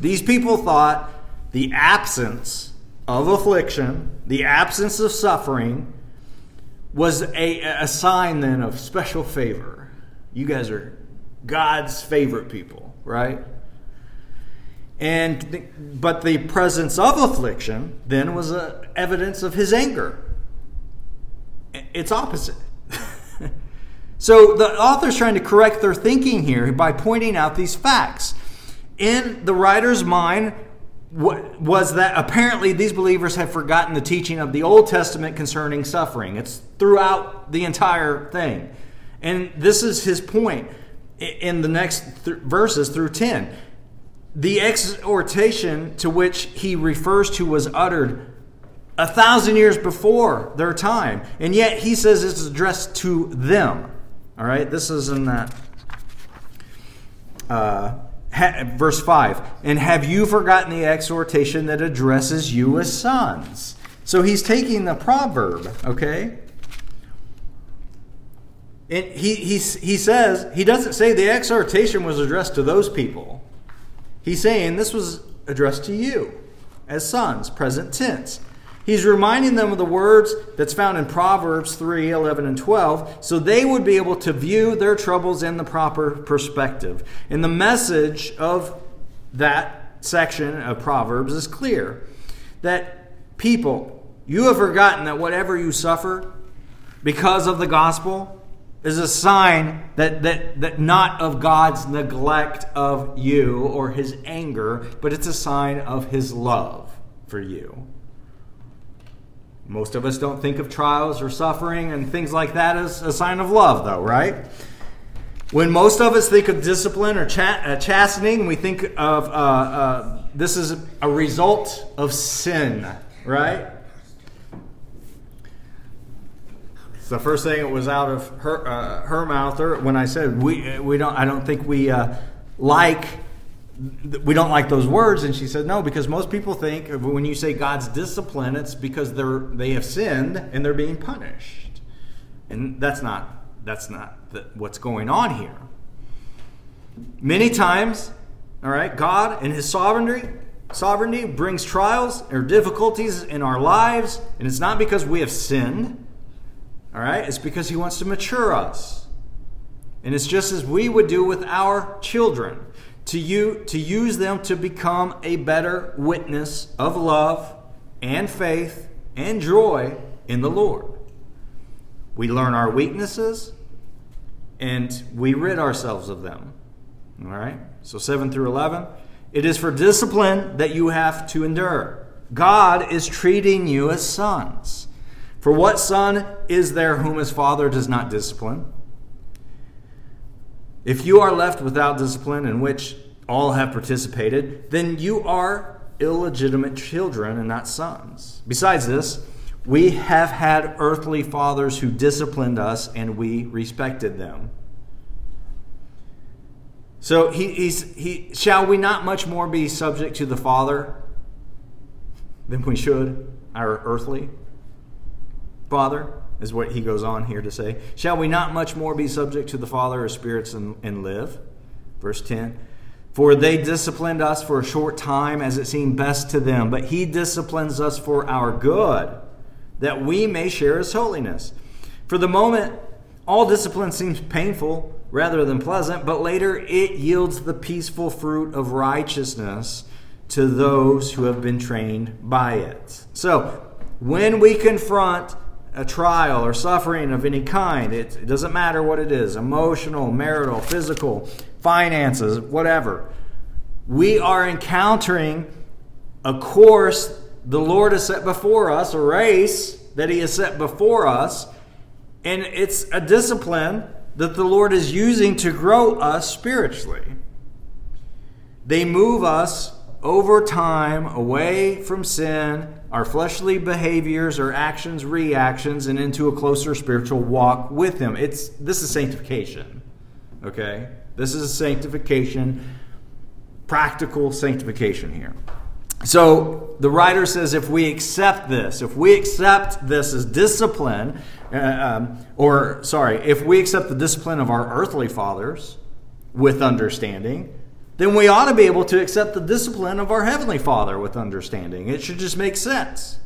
These 0.00 0.20
people 0.20 0.58
thought 0.58 1.10
the 1.52 1.72
absence 1.72 2.72
of 3.08 3.28
affliction, 3.28 4.20
the 4.26 4.44
absence 4.44 5.00
of 5.00 5.10
suffering, 5.12 5.92
was 6.92 7.22
a, 7.22 7.60
a 7.60 7.88
sign 7.88 8.40
then 8.40 8.62
of 8.62 8.78
special 8.78 9.24
favor. 9.24 9.90
You 10.32 10.46
guys 10.46 10.70
are 10.70 10.98
God's 11.46 12.02
favorite 12.02 12.50
people, 12.50 12.94
right? 13.04 13.40
And 15.00 15.42
the, 15.42 15.58
but 15.78 16.22
the 16.22 16.38
presence 16.38 16.98
of 16.98 17.18
affliction 17.18 18.00
then 18.06 18.34
was 18.34 18.52
a 18.52 18.88
evidence 18.94 19.42
of 19.42 19.54
his 19.54 19.72
anger 19.72 20.23
it's 21.92 22.12
opposite. 22.12 22.56
so 24.18 24.54
the 24.54 24.78
author's 24.80 25.16
trying 25.16 25.34
to 25.34 25.40
correct 25.40 25.80
their 25.80 25.94
thinking 25.94 26.42
here 26.42 26.72
by 26.72 26.92
pointing 26.92 27.36
out 27.36 27.56
these 27.56 27.74
facts. 27.74 28.34
In 28.98 29.44
the 29.44 29.54
writer's 29.54 30.04
mind, 30.04 30.54
was 31.14 31.94
that 31.94 32.12
apparently 32.16 32.72
these 32.72 32.92
believers 32.92 33.36
have 33.36 33.52
forgotten 33.52 33.94
the 33.94 34.00
teaching 34.00 34.40
of 34.40 34.52
the 34.52 34.64
Old 34.64 34.88
Testament 34.88 35.36
concerning 35.36 35.84
suffering. 35.84 36.36
It's 36.36 36.60
throughout 36.78 37.52
the 37.52 37.64
entire 37.64 38.30
thing. 38.32 38.74
And 39.22 39.52
this 39.56 39.84
is 39.84 40.02
his 40.02 40.20
point 40.20 40.68
in 41.18 41.62
the 41.62 41.68
next 41.68 42.24
th- 42.24 42.38
verses 42.38 42.88
through 42.88 43.10
10. 43.10 43.54
The 44.34 44.60
exhortation 44.60 45.96
to 45.98 46.10
which 46.10 46.46
he 46.46 46.74
refers 46.74 47.30
to 47.30 47.46
was 47.46 47.68
uttered 47.72 48.33
a 48.96 49.06
thousand 49.06 49.56
years 49.56 49.76
before 49.76 50.52
their 50.56 50.72
time. 50.72 51.22
And 51.40 51.54
yet 51.54 51.78
he 51.78 51.94
says 51.94 52.24
it's 52.24 52.44
addressed 52.44 52.94
to 52.96 53.28
them. 53.34 53.90
All 54.38 54.44
right, 54.44 54.70
this 54.70 54.90
is 54.90 55.08
in 55.08 55.24
that. 55.26 55.54
Uh, 57.48 57.98
verse 58.76 59.00
5 59.00 59.40
And 59.62 59.78
have 59.78 60.04
you 60.04 60.26
forgotten 60.26 60.70
the 60.70 60.84
exhortation 60.84 61.66
that 61.66 61.80
addresses 61.80 62.54
you 62.54 62.78
as 62.78 62.92
sons? 62.92 63.76
So 64.04 64.22
he's 64.22 64.42
taking 64.42 64.84
the 64.84 64.94
proverb, 64.94 65.74
okay? 65.84 66.38
And 68.90 69.06
he, 69.06 69.34
he, 69.34 69.58
he 69.58 69.96
says, 69.96 70.54
he 70.54 70.62
doesn't 70.62 70.92
say 70.92 71.14
the 71.14 71.30
exhortation 71.30 72.04
was 72.04 72.18
addressed 72.18 72.54
to 72.56 72.62
those 72.62 72.88
people. 72.88 73.42
He's 74.22 74.42
saying 74.42 74.76
this 74.76 74.92
was 74.92 75.22
addressed 75.46 75.84
to 75.84 75.94
you 75.94 76.38
as 76.86 77.08
sons, 77.08 77.48
present 77.48 77.94
tense. 77.94 78.40
He's 78.84 79.04
reminding 79.04 79.54
them 79.54 79.72
of 79.72 79.78
the 79.78 79.84
words 79.84 80.34
that's 80.56 80.74
found 80.74 80.98
in 80.98 81.06
Proverbs 81.06 81.74
3 81.76 82.10
11 82.10 82.46
and 82.46 82.58
12, 82.58 83.24
so 83.24 83.38
they 83.38 83.64
would 83.64 83.84
be 83.84 83.96
able 83.96 84.16
to 84.16 84.32
view 84.32 84.76
their 84.76 84.94
troubles 84.94 85.42
in 85.42 85.56
the 85.56 85.64
proper 85.64 86.10
perspective. 86.10 87.02
And 87.30 87.42
the 87.42 87.48
message 87.48 88.32
of 88.36 88.80
that 89.32 89.96
section 90.00 90.60
of 90.60 90.80
Proverbs 90.80 91.32
is 91.32 91.46
clear 91.46 92.06
that 92.62 93.36
people, 93.38 94.06
you 94.26 94.44
have 94.44 94.58
forgotten 94.58 95.06
that 95.06 95.18
whatever 95.18 95.56
you 95.56 95.72
suffer 95.72 96.32
because 97.02 97.46
of 97.46 97.58
the 97.58 97.66
gospel 97.66 98.42
is 98.82 98.98
a 98.98 99.08
sign 99.08 99.88
that, 99.96 100.22
that, 100.22 100.60
that 100.60 100.78
not 100.78 101.22
of 101.22 101.40
God's 101.40 101.86
neglect 101.86 102.66
of 102.74 103.18
you 103.18 103.60
or 103.60 103.90
his 103.90 104.14
anger, 104.26 104.86
but 105.00 105.12
it's 105.12 105.26
a 105.26 105.32
sign 105.32 105.80
of 105.80 106.10
his 106.10 106.34
love 106.34 106.94
for 107.26 107.40
you. 107.40 107.86
Most 109.66 109.94
of 109.94 110.04
us 110.04 110.18
don't 110.18 110.40
think 110.42 110.58
of 110.58 110.68
trials 110.68 111.22
or 111.22 111.30
suffering 111.30 111.92
and 111.92 112.10
things 112.10 112.32
like 112.32 112.54
that 112.54 112.76
as 112.76 113.00
a 113.02 113.12
sign 113.12 113.40
of 113.40 113.50
love, 113.50 113.84
though, 113.84 114.00
right? 114.00 114.34
When 115.52 115.70
most 115.70 116.00
of 116.00 116.14
us 116.14 116.28
think 116.28 116.48
of 116.48 116.62
discipline 116.62 117.16
or 117.16 117.26
uh, 117.26 117.76
chastening, 117.76 118.46
we 118.46 118.56
think 118.56 118.84
of 118.96 119.24
uh, 119.28 119.30
uh, 119.30 120.22
this 120.34 120.56
is 120.56 120.76
a 121.00 121.08
result 121.08 121.86
of 121.96 122.12
sin, 122.12 122.86
right? 123.24 123.68
It's 126.94 127.08
the 127.08 127.18
first 127.18 127.44
thing 127.44 127.62
that 127.62 127.68
was 127.68 127.86
out 127.86 128.08
of 128.10 128.28
her 128.40 128.66
uh, 128.66 129.02
her 129.02 129.24
mouth, 129.26 129.60
or 129.60 129.78
when 129.78 129.96
I 129.96 130.06
said 130.06 130.42
we 130.42 130.78
we 130.80 130.98
don't 130.98 131.14
I 131.14 131.24
don't 131.24 131.44
think 131.44 131.66
we 131.66 131.90
uh, 131.90 132.14
like 132.58 133.04
we 134.22 134.34
don't 134.34 134.50
like 134.50 134.68
those 134.68 134.86
words 134.86 135.24
and 135.24 135.34
she 135.34 135.48
said 135.48 135.66
no 135.66 135.82
because 135.82 136.06
most 136.06 136.30
people 136.30 136.54
think 136.54 136.88
when 137.02 137.24
you 137.24 137.34
say 137.34 137.52
god's 137.52 137.88
discipline 137.88 138.54
it's 138.54 138.74
because 138.74 139.14
they're 139.14 139.40
they 139.40 139.70
have 139.70 139.84
sinned 139.84 140.36
and 140.36 140.64
they're 140.64 140.72
being 140.72 140.96
punished 140.96 141.80
and 142.50 142.80
that's 142.80 143.02
not 143.02 143.44
that's 143.64 143.90
not 143.90 144.30
the, 144.30 144.46
what's 144.54 144.78
going 144.78 145.10
on 145.10 145.34
here 145.38 145.58
Many 147.20 147.50
times, 147.50 148.12
all 148.62 148.70
right, 148.70 148.94
God 148.94 149.42
and 149.42 149.52
his 149.52 149.68
sovereignty 149.68 150.28
sovereignty 150.72 151.24
brings 151.24 151.64
trials 151.64 152.24
or 152.32 152.42
difficulties 152.42 153.22
in 153.22 153.42
our 153.42 153.60
lives, 153.60 154.20
and 154.38 154.48
it's 154.48 154.58
not 154.58 154.78
because 154.78 155.04
we 155.04 155.20
have 155.20 155.30
sinned. 155.30 156.04
All 156.94 157.00
right? 157.00 157.24
It's 157.24 157.38
because 157.38 157.68
he 157.68 157.76
wants 157.76 157.98
to 157.98 158.04
mature 158.04 158.52
us. 158.52 159.06
And 160.02 160.14
it's 160.14 160.26
just 160.26 160.52
as 160.52 160.64
we 160.64 160.88
would 160.88 161.06
do 161.06 161.24
with 161.24 161.44
our 161.44 161.98
children 162.00 162.60
to 163.06 163.18
you 163.18 163.64
to 163.66 163.78
use 163.78 164.18
them 164.18 164.42
to 164.42 164.56
become 164.56 165.16
a 165.22 165.36
better 165.36 165.94
witness 165.96 166.74
of 166.78 166.96
love 166.96 167.54
and 168.00 168.28
faith 168.28 168.88
and 169.16 169.40
joy 169.40 169.96
in 170.26 170.40
the 170.40 170.50
Lord. 170.50 170.86
We 172.16 172.28
learn 172.28 172.54
our 172.54 172.70
weaknesses 172.70 173.52
and 174.60 175.02
we 175.14 175.34
rid 175.34 175.58
ourselves 175.58 176.08
of 176.08 176.22
them. 176.22 176.54
All 177.22 177.30
right? 177.30 177.58
So 177.82 177.98
7 177.98 178.30
through 178.30 178.48
11. 178.48 178.86
It 179.32 179.44
is 179.44 179.58
for 179.58 179.70
discipline 179.70 180.56
that 180.58 180.74
you 180.74 180.88
have 180.88 181.26
to 181.32 181.44
endure. 181.44 182.06
God 182.32 182.92
is 182.92 183.06
treating 183.06 183.66
you 183.66 183.90
as 183.90 184.08
sons. 184.08 184.88
For 185.40 185.52
what 185.52 185.78
son 185.78 186.26
is 186.48 186.74
there 186.74 186.98
whom 186.98 187.18
his 187.18 187.30
father 187.30 187.68
does 187.68 187.88
not 187.88 188.10
discipline? 188.10 188.72
If 190.84 191.06
you 191.06 191.20
are 191.20 191.32
left 191.32 191.62
without 191.62 191.98
discipline, 191.98 192.44
in 192.46 192.60
which 192.60 192.96
all 193.28 193.52
have 193.52 193.72
participated, 193.72 194.70
then 194.70 194.98
you 194.98 195.22
are 195.22 195.80
illegitimate 195.98 196.76
children 196.76 197.38
and 197.38 197.48
not 197.48 197.66
sons. 197.66 198.42
Besides 198.46 198.86
this, 198.86 199.24
we 199.64 199.90
have 199.90 200.30
had 200.30 200.76
earthly 200.78 201.22
fathers 201.22 201.78
who 201.78 201.90
disciplined 201.90 202.58
us 202.58 202.92
and 202.92 203.16
we 203.16 203.44
respected 203.44 204.18
them. 204.18 204.50
So 207.00 207.30
he, 207.30 207.52
he's, 207.52 207.94
he, 207.94 208.30
shall 208.34 208.66
we 208.66 208.76
not 208.76 209.04
much 209.04 209.26
more 209.26 209.46
be 209.46 209.68
subject 209.68 210.16
to 210.16 210.26
the 210.26 210.36
Father 210.36 211.02
than 212.48 212.62
we 212.62 212.76
should, 212.76 213.30
our 213.54 213.80
earthly 213.84 214.28
Father? 215.70 216.23
Is 216.40 216.52
what 216.52 216.72
he 216.72 216.80
goes 216.80 217.02
on 217.02 217.26
here 217.26 217.40
to 217.40 217.50
say. 217.50 217.76
Shall 217.94 218.16
we 218.16 218.28
not 218.28 218.52
much 218.52 218.76
more 218.76 218.94
be 218.94 219.08
subject 219.08 219.48
to 219.50 219.56
the 219.56 219.66
Father 219.66 220.04
of 220.04 220.10
spirits 220.10 220.52
and, 220.52 220.76
and 220.82 221.02
live? 221.02 221.38
Verse 222.00 222.20
10. 222.20 222.58
For 223.12 223.36
they 223.36 223.56
disciplined 223.56 224.20
us 224.20 224.42
for 224.42 224.58
a 224.58 224.64
short 224.64 224.96
time 224.96 225.40
as 225.40 225.56
it 225.56 225.66
seemed 225.66 225.96
best 225.96 226.30
to 226.30 226.40
them, 226.40 226.68
but 226.70 226.86
he 226.86 227.06
disciplines 227.06 227.80
us 227.80 227.96
for 227.96 228.28
our 228.28 228.50
good, 228.50 229.16
that 229.78 230.04
we 230.04 230.26
may 230.26 230.48
share 230.48 230.78
his 230.78 230.92
holiness. 230.92 231.52
For 232.08 232.18
the 232.18 232.28
moment, 232.28 232.78
all 233.26 233.48
discipline 233.48 233.92
seems 233.92 234.20
painful 234.20 235.00
rather 235.12 235.44
than 235.44 235.60
pleasant, 235.60 236.04
but 236.04 236.20
later 236.20 236.58
it 236.58 236.92
yields 236.96 237.42
the 237.42 237.54
peaceful 237.54 238.10
fruit 238.10 238.52
of 238.52 238.72
righteousness 238.72 239.84
to 240.30 240.48
those 240.48 241.12
who 241.12 241.24
have 241.24 241.40
been 241.40 241.60
trained 241.60 242.18
by 242.20 242.54
it. 242.54 243.04
So, 243.12 243.64
when 244.00 244.40
we 244.40 244.56
confront 244.56 245.36
a 245.74 245.84
trial 245.84 246.44
or 246.44 246.54
suffering 246.54 247.12
of 247.12 247.24
any 247.24 247.42
kind, 247.42 247.92
it, 247.92 248.16
it 248.16 248.26
doesn't 248.26 248.52
matter 248.52 248.82
what 248.82 248.98
it 248.98 249.10
is 249.10 249.36
emotional, 249.36 250.12
marital, 250.12 250.60
physical, 250.60 251.28
finances, 251.60 252.38
whatever. 252.40 253.12
We 253.86 254.18
are 254.18 254.48
encountering 254.48 255.46
a 256.24 256.38
course 256.38 257.20
the 257.44 257.60
Lord 257.60 257.92
has 257.92 258.06
set 258.06 258.24
before 258.24 258.70
us, 258.70 258.94
a 258.94 259.00
race 259.00 259.74
that 259.96 260.08
He 260.08 260.20
has 260.20 260.32
set 260.32 260.58
before 260.58 261.06
us, 261.06 261.46
and 262.24 262.42
it's 262.42 262.86
a 262.92 263.00
discipline 263.00 263.84
that 264.16 264.34
the 264.34 264.44
Lord 264.44 264.72
is 264.72 264.92
using 264.92 265.36
to 265.36 265.50
grow 265.50 265.98
us 265.98 266.30
spiritually. 266.30 267.04
They 268.64 268.84
move 268.84 269.24
us 269.24 269.72
over 270.04 270.44
time 270.44 271.06
away 271.06 271.82
from 271.82 272.04
sin, 272.04 272.68
our 272.92 273.06
fleshly 273.06 273.56
behaviors, 273.56 274.38
our 274.38 274.52
actions, 274.52 275.04
reactions, 275.04 275.86
and 275.86 275.98
into 275.98 276.28
a 276.28 276.32
closer 276.32 276.74
spiritual 276.74 277.20
walk 277.20 277.70
with 277.70 277.98
Him. 277.98 278.14
It's 278.14 278.50
this 278.50 278.82
is 278.82 278.90
sanctification. 278.90 279.82
Okay? 280.44 280.88
This 281.16 281.34
is 281.34 281.42
a 281.42 281.48
sanctification, 281.48 282.76
practical 283.66 284.30
sanctification 284.30 285.12
here. 285.12 285.34
So 286.04 286.76
the 286.80 286.90
writer 286.90 287.24
says 287.24 287.54
if 287.54 287.70
we 287.70 287.90
accept 287.90 288.50
this, 288.50 288.82
if 288.82 288.94
we 288.94 289.14
accept 289.14 289.86
this 289.88 290.12
as 290.12 290.26
discipline, 290.26 291.18
uh, 291.50 291.56
um, 291.56 292.26
or 292.36 292.82
sorry, 292.84 293.16
if 293.18 293.42
we 293.42 293.58
accept 293.58 293.88
the 293.88 293.94
discipline 293.94 294.38
of 294.38 294.50
our 294.50 294.70
earthly 294.74 295.08
fathers 295.08 295.78
with 296.34 296.60
understanding, 296.60 297.53
then 297.96 298.14
we 298.14 298.26
ought 298.26 298.46
to 298.46 298.54
be 298.54 298.64
able 298.64 298.84
to 298.86 299.00
accept 299.00 299.34
the 299.34 299.40
discipline 299.40 300.00
of 300.00 300.10
our 300.10 300.24
heavenly 300.24 300.58
Father 300.58 300.98
with 300.98 301.16
understanding. 301.16 301.88
It 301.88 302.02
should 302.02 302.18
just 302.18 302.36
make 302.36 302.56
sense. 302.56 303.20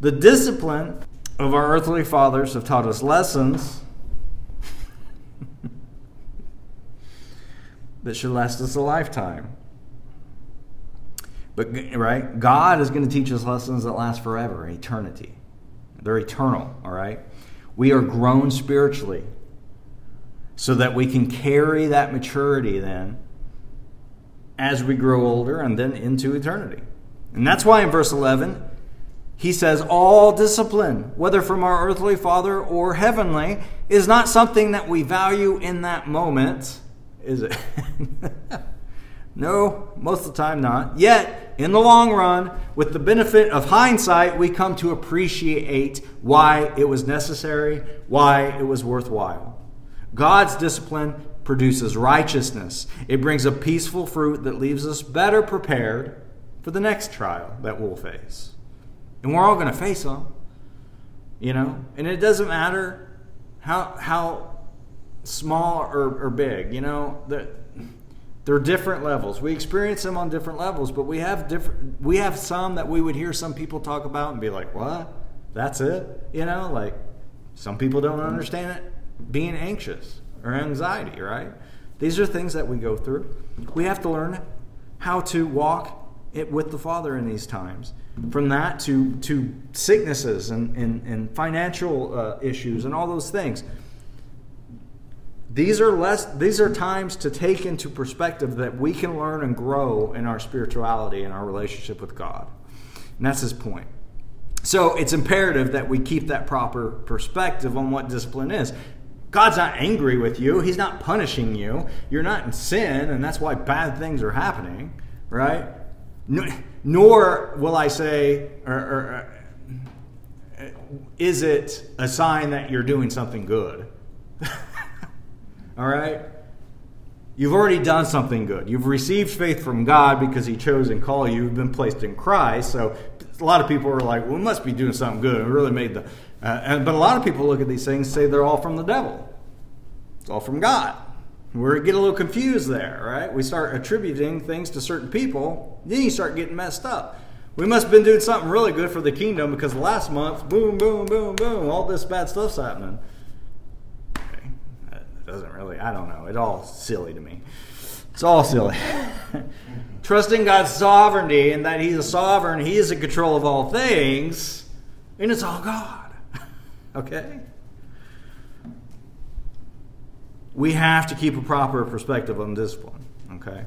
The 0.00 0.12
discipline 0.12 1.00
of 1.38 1.52
our 1.52 1.74
earthly 1.74 2.04
fathers 2.04 2.54
have 2.54 2.64
taught 2.64 2.86
us 2.86 3.02
lessons 3.02 3.80
that 8.04 8.14
should 8.14 8.30
last 8.30 8.60
us 8.60 8.76
a 8.76 8.80
lifetime. 8.80 9.56
But, 11.56 11.72
right? 11.96 12.38
God 12.38 12.80
is 12.80 12.90
going 12.90 13.02
to 13.02 13.12
teach 13.12 13.32
us 13.32 13.42
lessons 13.42 13.82
that 13.82 13.92
last 13.92 14.22
forever, 14.22 14.68
eternity. 14.68 15.34
They're 16.00 16.18
eternal, 16.18 16.72
all 16.84 16.92
right? 16.92 17.18
We 17.74 17.90
are 17.90 18.00
grown 18.00 18.52
spiritually 18.52 19.24
so 20.54 20.76
that 20.76 20.94
we 20.94 21.08
can 21.08 21.28
carry 21.28 21.86
that 21.86 22.12
maturity 22.12 22.78
then 22.78 23.18
as 24.58 24.82
we 24.82 24.94
grow 24.94 25.24
older 25.24 25.60
and 25.60 25.78
then 25.78 25.92
into 25.92 26.34
eternity. 26.34 26.82
And 27.32 27.46
that's 27.46 27.64
why 27.64 27.82
in 27.82 27.90
verse 27.90 28.10
11, 28.12 28.62
he 29.36 29.52
says, 29.52 29.80
All 29.80 30.32
discipline, 30.32 31.12
whether 31.16 31.40
from 31.40 31.62
our 31.62 31.88
earthly 31.88 32.16
father 32.16 32.60
or 32.60 32.94
heavenly, 32.94 33.58
is 33.88 34.08
not 34.08 34.28
something 34.28 34.72
that 34.72 34.88
we 34.88 35.02
value 35.02 35.58
in 35.58 35.82
that 35.82 36.08
moment, 36.08 36.80
is 37.24 37.42
it? 37.42 37.56
no, 39.36 39.92
most 39.96 40.26
of 40.26 40.32
the 40.32 40.42
time 40.42 40.60
not. 40.60 40.98
Yet, 40.98 41.54
in 41.56 41.70
the 41.70 41.80
long 41.80 42.12
run, 42.12 42.50
with 42.74 42.92
the 42.92 42.98
benefit 42.98 43.50
of 43.50 43.66
hindsight, 43.66 44.36
we 44.36 44.48
come 44.48 44.74
to 44.76 44.90
appreciate 44.90 45.98
why 46.20 46.72
it 46.76 46.88
was 46.88 47.06
necessary, 47.06 47.84
why 48.08 48.46
it 48.58 48.64
was 48.64 48.82
worthwhile. 48.82 49.60
God's 50.14 50.56
discipline 50.56 51.14
produces 51.48 51.96
righteousness. 51.96 52.86
It 53.08 53.22
brings 53.22 53.46
a 53.46 53.50
peaceful 53.50 54.06
fruit 54.06 54.44
that 54.44 54.58
leaves 54.58 54.86
us 54.86 55.00
better 55.00 55.40
prepared 55.40 56.20
for 56.60 56.70
the 56.70 56.78
next 56.78 57.10
trial 57.10 57.56
that 57.62 57.80
we'll 57.80 57.96
face. 57.96 58.50
And 59.22 59.32
we're 59.32 59.42
all 59.42 59.54
going 59.54 59.68
to 59.68 59.72
face 59.72 60.02
them, 60.02 60.26
you 61.40 61.54
know? 61.54 61.82
And 61.96 62.06
it 62.06 62.18
doesn't 62.18 62.48
matter 62.48 63.18
how, 63.60 63.96
how 63.98 64.58
small 65.24 65.84
or, 65.84 66.22
or 66.26 66.28
big, 66.28 66.74
you 66.74 66.82
know? 66.82 67.24
The, 67.28 67.48
they're 68.44 68.58
different 68.58 69.02
levels. 69.02 69.40
We 69.40 69.54
experience 69.54 70.02
them 70.02 70.18
on 70.18 70.28
different 70.28 70.58
levels, 70.58 70.92
but 70.92 71.04
we 71.04 71.20
have 71.20 71.48
different. 71.48 71.98
We 72.02 72.18
have 72.18 72.38
some 72.38 72.74
that 72.74 72.88
we 72.88 73.00
would 73.00 73.16
hear 73.16 73.32
some 73.32 73.54
people 73.54 73.80
talk 73.80 74.04
about 74.04 74.32
and 74.32 74.40
be 74.40 74.48
like, 74.48 74.74
"What? 74.74 75.12
That's 75.52 75.82
it?" 75.82 76.28
You 76.32 76.46
know, 76.46 76.70
like 76.72 76.94
some 77.54 77.76
people 77.76 78.00
don't 78.00 78.20
understand 78.20 78.78
it 78.78 79.30
being 79.32 79.54
anxious 79.54 80.22
or 80.44 80.54
anxiety, 80.54 81.20
right? 81.20 81.52
These 81.98 82.18
are 82.18 82.26
things 82.26 82.52
that 82.52 82.66
we 82.66 82.76
go 82.78 82.96
through. 82.96 83.34
We 83.74 83.84
have 83.84 84.00
to 84.02 84.08
learn 84.08 84.40
how 84.98 85.20
to 85.20 85.46
walk 85.46 86.08
it 86.32 86.50
with 86.50 86.70
the 86.70 86.78
Father 86.78 87.16
in 87.16 87.26
these 87.26 87.46
times. 87.46 87.94
From 88.30 88.48
that 88.48 88.80
to 88.80 89.14
to 89.16 89.54
sicknesses 89.72 90.50
and 90.50 90.76
and, 90.76 91.06
and 91.06 91.34
financial 91.34 92.18
uh, 92.18 92.38
issues 92.42 92.84
and 92.84 92.94
all 92.94 93.06
those 93.06 93.30
things. 93.30 93.62
These 95.50 95.80
are 95.80 95.92
less 95.92 96.24
these 96.34 96.60
are 96.60 96.72
times 96.72 97.16
to 97.16 97.30
take 97.30 97.64
into 97.64 97.88
perspective 97.88 98.56
that 98.56 98.76
we 98.76 98.92
can 98.92 99.16
learn 99.16 99.42
and 99.42 99.56
grow 99.56 100.12
in 100.12 100.26
our 100.26 100.38
spirituality 100.38 101.22
and 101.22 101.32
our 101.32 101.44
relationship 101.44 102.00
with 102.00 102.14
God. 102.14 102.48
And 103.16 103.26
that's 103.26 103.40
his 103.40 103.52
point. 103.52 103.86
So 104.62 104.96
it's 104.96 105.12
imperative 105.12 105.72
that 105.72 105.88
we 105.88 105.98
keep 105.98 106.26
that 106.26 106.46
proper 106.46 106.90
perspective 106.90 107.76
on 107.76 107.90
what 107.90 108.08
discipline 108.08 108.50
is. 108.50 108.72
God's 109.30 109.56
not 109.56 109.74
angry 109.76 110.16
with 110.16 110.40
you. 110.40 110.60
He's 110.60 110.78
not 110.78 111.00
punishing 111.00 111.54
you. 111.54 111.86
You're 112.10 112.22
not 112.22 112.44
in 112.44 112.52
sin, 112.52 113.10
and 113.10 113.22
that's 113.22 113.40
why 113.40 113.54
bad 113.54 113.98
things 113.98 114.22
are 114.22 114.30
happening, 114.30 114.92
right? 115.28 115.66
Nor 116.84 117.54
will 117.58 117.76
I 117.76 117.88
say, 117.88 118.50
or, 118.66 118.74
or, 118.74 119.30
uh, 120.58 120.64
is 121.18 121.42
it 121.42 121.90
a 121.98 122.08
sign 122.08 122.50
that 122.50 122.70
you're 122.70 122.82
doing 122.82 123.10
something 123.10 123.44
good? 123.44 123.86
All 125.78 125.86
right? 125.86 126.22
You've 127.36 127.52
already 127.52 127.78
done 127.78 128.04
something 128.04 128.46
good. 128.46 128.68
You've 128.68 128.86
received 128.86 129.30
faith 129.30 129.62
from 129.62 129.84
God 129.84 130.18
because 130.18 130.46
He 130.46 130.56
chose 130.56 130.90
and 130.90 131.02
called 131.02 131.30
you. 131.30 131.44
You've 131.44 131.54
been 131.54 131.72
placed 131.72 132.02
in 132.02 132.16
Christ. 132.16 132.72
So 132.72 132.96
a 133.40 133.44
lot 133.44 133.60
of 133.60 133.68
people 133.68 133.90
are 133.90 134.00
like, 134.00 134.24
well, 134.24 134.34
we 134.34 134.40
must 134.40 134.64
be 134.64 134.72
doing 134.72 134.92
something 134.92 135.20
good. 135.20 135.40
It 135.40 135.44
really 135.44 135.70
made 135.70 135.94
the. 135.94 136.04
Uh, 136.42 136.60
and, 136.64 136.84
but 136.84 136.94
a 136.94 136.98
lot 136.98 137.16
of 137.16 137.24
people 137.24 137.46
look 137.46 137.60
at 137.60 137.68
these 137.68 137.84
things 137.84 138.06
and 138.06 138.14
say 138.14 138.26
they're 138.26 138.44
all 138.44 138.60
from 138.60 138.76
the 138.76 138.84
devil. 138.84 139.28
It's 140.20 140.30
all 140.30 140.40
from 140.40 140.60
God. 140.60 140.94
we 141.52 141.80
get 141.80 141.94
a 141.94 141.98
little 141.98 142.16
confused 142.16 142.68
there, 142.68 143.02
right? 143.04 143.32
We 143.32 143.42
start 143.42 143.74
attributing 143.74 144.40
things 144.40 144.70
to 144.70 144.80
certain 144.80 145.08
people, 145.08 145.80
then 145.84 146.02
you 146.02 146.10
start 146.10 146.36
getting 146.36 146.54
messed 146.54 146.84
up. 146.84 147.20
We 147.56 147.66
must 147.66 147.84
have 147.84 147.90
been 147.90 148.04
doing 148.04 148.20
something 148.20 148.48
really 148.48 148.70
good 148.70 148.90
for 148.90 149.00
the 149.00 149.10
kingdom 149.10 149.50
because 149.50 149.74
last 149.74 150.12
month, 150.12 150.48
boom, 150.48 150.78
boom, 150.78 151.06
boom, 151.06 151.34
boom, 151.34 151.68
all 151.68 151.86
this 151.86 152.04
bad 152.04 152.28
stuff's 152.28 152.54
happening. 152.54 153.00
Okay. 154.16 154.48
Doesn't 155.26 155.52
really, 155.52 155.76
I 155.80 155.92
don't 155.92 156.08
know. 156.08 156.26
It's 156.26 156.36
all 156.36 156.62
silly 156.62 157.14
to 157.14 157.20
me. 157.20 157.40
It's 158.12 158.22
all 158.22 158.44
silly. 158.44 158.76
Trusting 160.04 160.44
God's 160.44 160.70
sovereignty 160.70 161.50
and 161.50 161.66
that 161.66 161.80
He's 161.80 161.96
a 161.96 162.02
sovereign, 162.02 162.64
He 162.64 162.76
is 162.76 162.92
in 162.92 163.00
control 163.00 163.36
of 163.36 163.44
all 163.44 163.70
things, 163.70 164.68
and 165.18 165.32
it's 165.32 165.42
all 165.42 165.60
God. 165.60 166.07
Okay? 166.98 167.40
We 170.54 170.72
have 170.72 171.06
to 171.06 171.14
keep 171.14 171.36
a 171.36 171.42
proper 171.42 171.84
perspective 171.84 172.40
on 172.40 172.54
discipline. 172.54 173.04
Okay? 173.34 173.64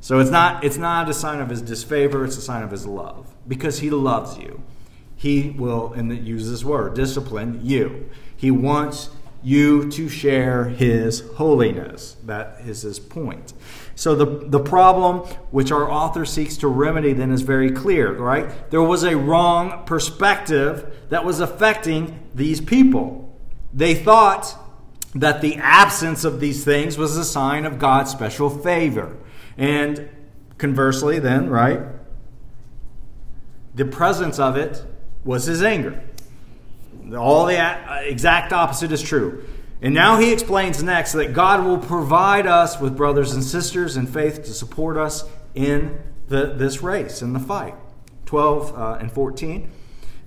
So 0.00 0.18
it's 0.18 0.30
not 0.30 0.64
it's 0.64 0.78
not 0.78 1.08
a 1.08 1.14
sign 1.14 1.40
of 1.40 1.48
his 1.48 1.62
disfavor, 1.62 2.24
it's 2.24 2.36
a 2.36 2.42
sign 2.42 2.62
of 2.62 2.70
his 2.70 2.86
love. 2.86 3.34
Because 3.46 3.80
he 3.80 3.90
loves 3.90 4.38
you. 4.38 4.62
He 5.16 5.50
will, 5.50 5.92
and 5.92 6.26
use 6.26 6.50
this 6.50 6.64
word, 6.64 6.94
discipline 6.94 7.60
you. 7.62 8.10
He 8.36 8.50
wants 8.50 9.10
you 9.42 9.88
to 9.90 10.08
share 10.08 10.64
his 10.64 11.20
holiness. 11.36 12.16
That 12.24 12.60
is 12.66 12.82
his 12.82 12.98
point. 12.98 13.52
So 13.94 14.14
the, 14.14 14.48
the 14.48 14.60
problem 14.60 15.20
which 15.50 15.70
our 15.70 15.90
author 15.90 16.24
seeks 16.24 16.56
to 16.58 16.68
remedy 16.68 17.12
then 17.12 17.30
is 17.30 17.42
very 17.42 17.70
clear, 17.70 18.12
right? 18.12 18.70
There 18.70 18.82
was 18.82 19.04
a 19.04 19.16
wrong 19.16 19.84
perspective 19.84 21.06
that 21.10 21.24
was 21.24 21.40
affecting 21.40 22.20
these 22.34 22.60
people. 22.60 23.38
They 23.72 23.94
thought 23.94 24.54
that 25.14 25.42
the 25.42 25.56
absence 25.56 26.24
of 26.24 26.40
these 26.40 26.64
things 26.64 26.96
was 26.96 27.16
a 27.16 27.24
sign 27.24 27.66
of 27.66 27.78
God's 27.78 28.10
special 28.10 28.48
favor. 28.48 29.16
And 29.58 30.08
conversely, 30.56 31.18
then, 31.18 31.50
right? 31.50 31.80
The 33.74 33.84
presence 33.84 34.38
of 34.38 34.56
it 34.56 34.84
was 35.24 35.44
his 35.44 35.62
anger. 35.62 36.02
All 37.16 37.46
the 37.46 38.06
exact 38.08 38.52
opposite 38.52 38.90
is 38.92 39.02
true. 39.02 39.44
And 39.82 39.94
now 39.94 40.18
he 40.18 40.32
explains 40.32 40.80
next 40.80 41.12
that 41.12 41.32
God 41.32 41.64
will 41.64 41.78
provide 41.78 42.46
us 42.46 42.80
with 42.80 42.96
brothers 42.96 43.32
and 43.32 43.42
sisters 43.42 43.96
in 43.96 44.06
faith 44.06 44.44
to 44.44 44.54
support 44.54 44.96
us 44.96 45.24
in 45.56 45.98
the, 46.28 46.54
this 46.54 46.82
race, 46.82 47.20
in 47.20 47.32
the 47.32 47.40
fight. 47.40 47.74
12 48.26 48.78
uh, 48.78 48.98
and 49.00 49.10
14. 49.10 49.70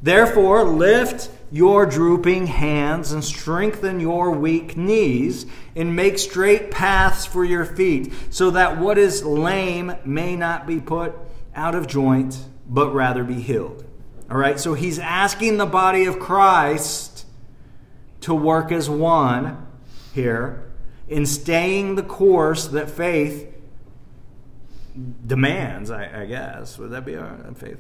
Therefore, 0.04 0.66
lift 0.66 1.32
your 1.52 1.86
drooping 1.86 2.48
hands 2.48 3.14
and 3.14 3.24
strengthen 3.24 4.02
your 4.02 4.30
weak 4.32 4.76
knees 4.76 5.46
and 5.74 5.96
make 5.96 6.20
straight 6.20 6.70
paths 6.70 7.26
for 7.26 7.46
your 7.46 7.66
feet, 7.66 8.14
so 8.30 8.52
that 8.52 8.78
what 8.78 8.98
is 8.98 9.24
lame 9.24 9.94
may 10.04 10.36
not 10.36 10.68
be 10.68 10.82
put 10.82 11.16
out 11.56 11.74
of 11.74 11.88
joint, 11.88 12.38
but 12.68 12.94
rather 12.94 13.24
be 13.24 13.42
healed. 13.42 13.86
All 14.30 14.38
right, 14.38 14.60
so 14.60 14.74
he's 14.74 15.00
asking 15.00 15.58
the 15.58 15.66
body 15.66 16.06
of 16.06 16.20
Christ 16.20 17.15
to 18.26 18.34
work 18.34 18.72
as 18.72 18.90
one 18.90 19.68
here 20.14 20.64
in 21.08 21.26
staying 21.26 21.96
the 21.96 22.04
course 22.04 22.68
that 22.68 22.90
faith 22.90 23.54
demands, 25.28 25.92
I, 25.92 26.24
I 26.24 26.26
guess. 26.26 26.80
Would 26.80 26.90
that 26.92 27.06
be 27.06 27.16
our 27.16 27.38
faith? 27.56 27.78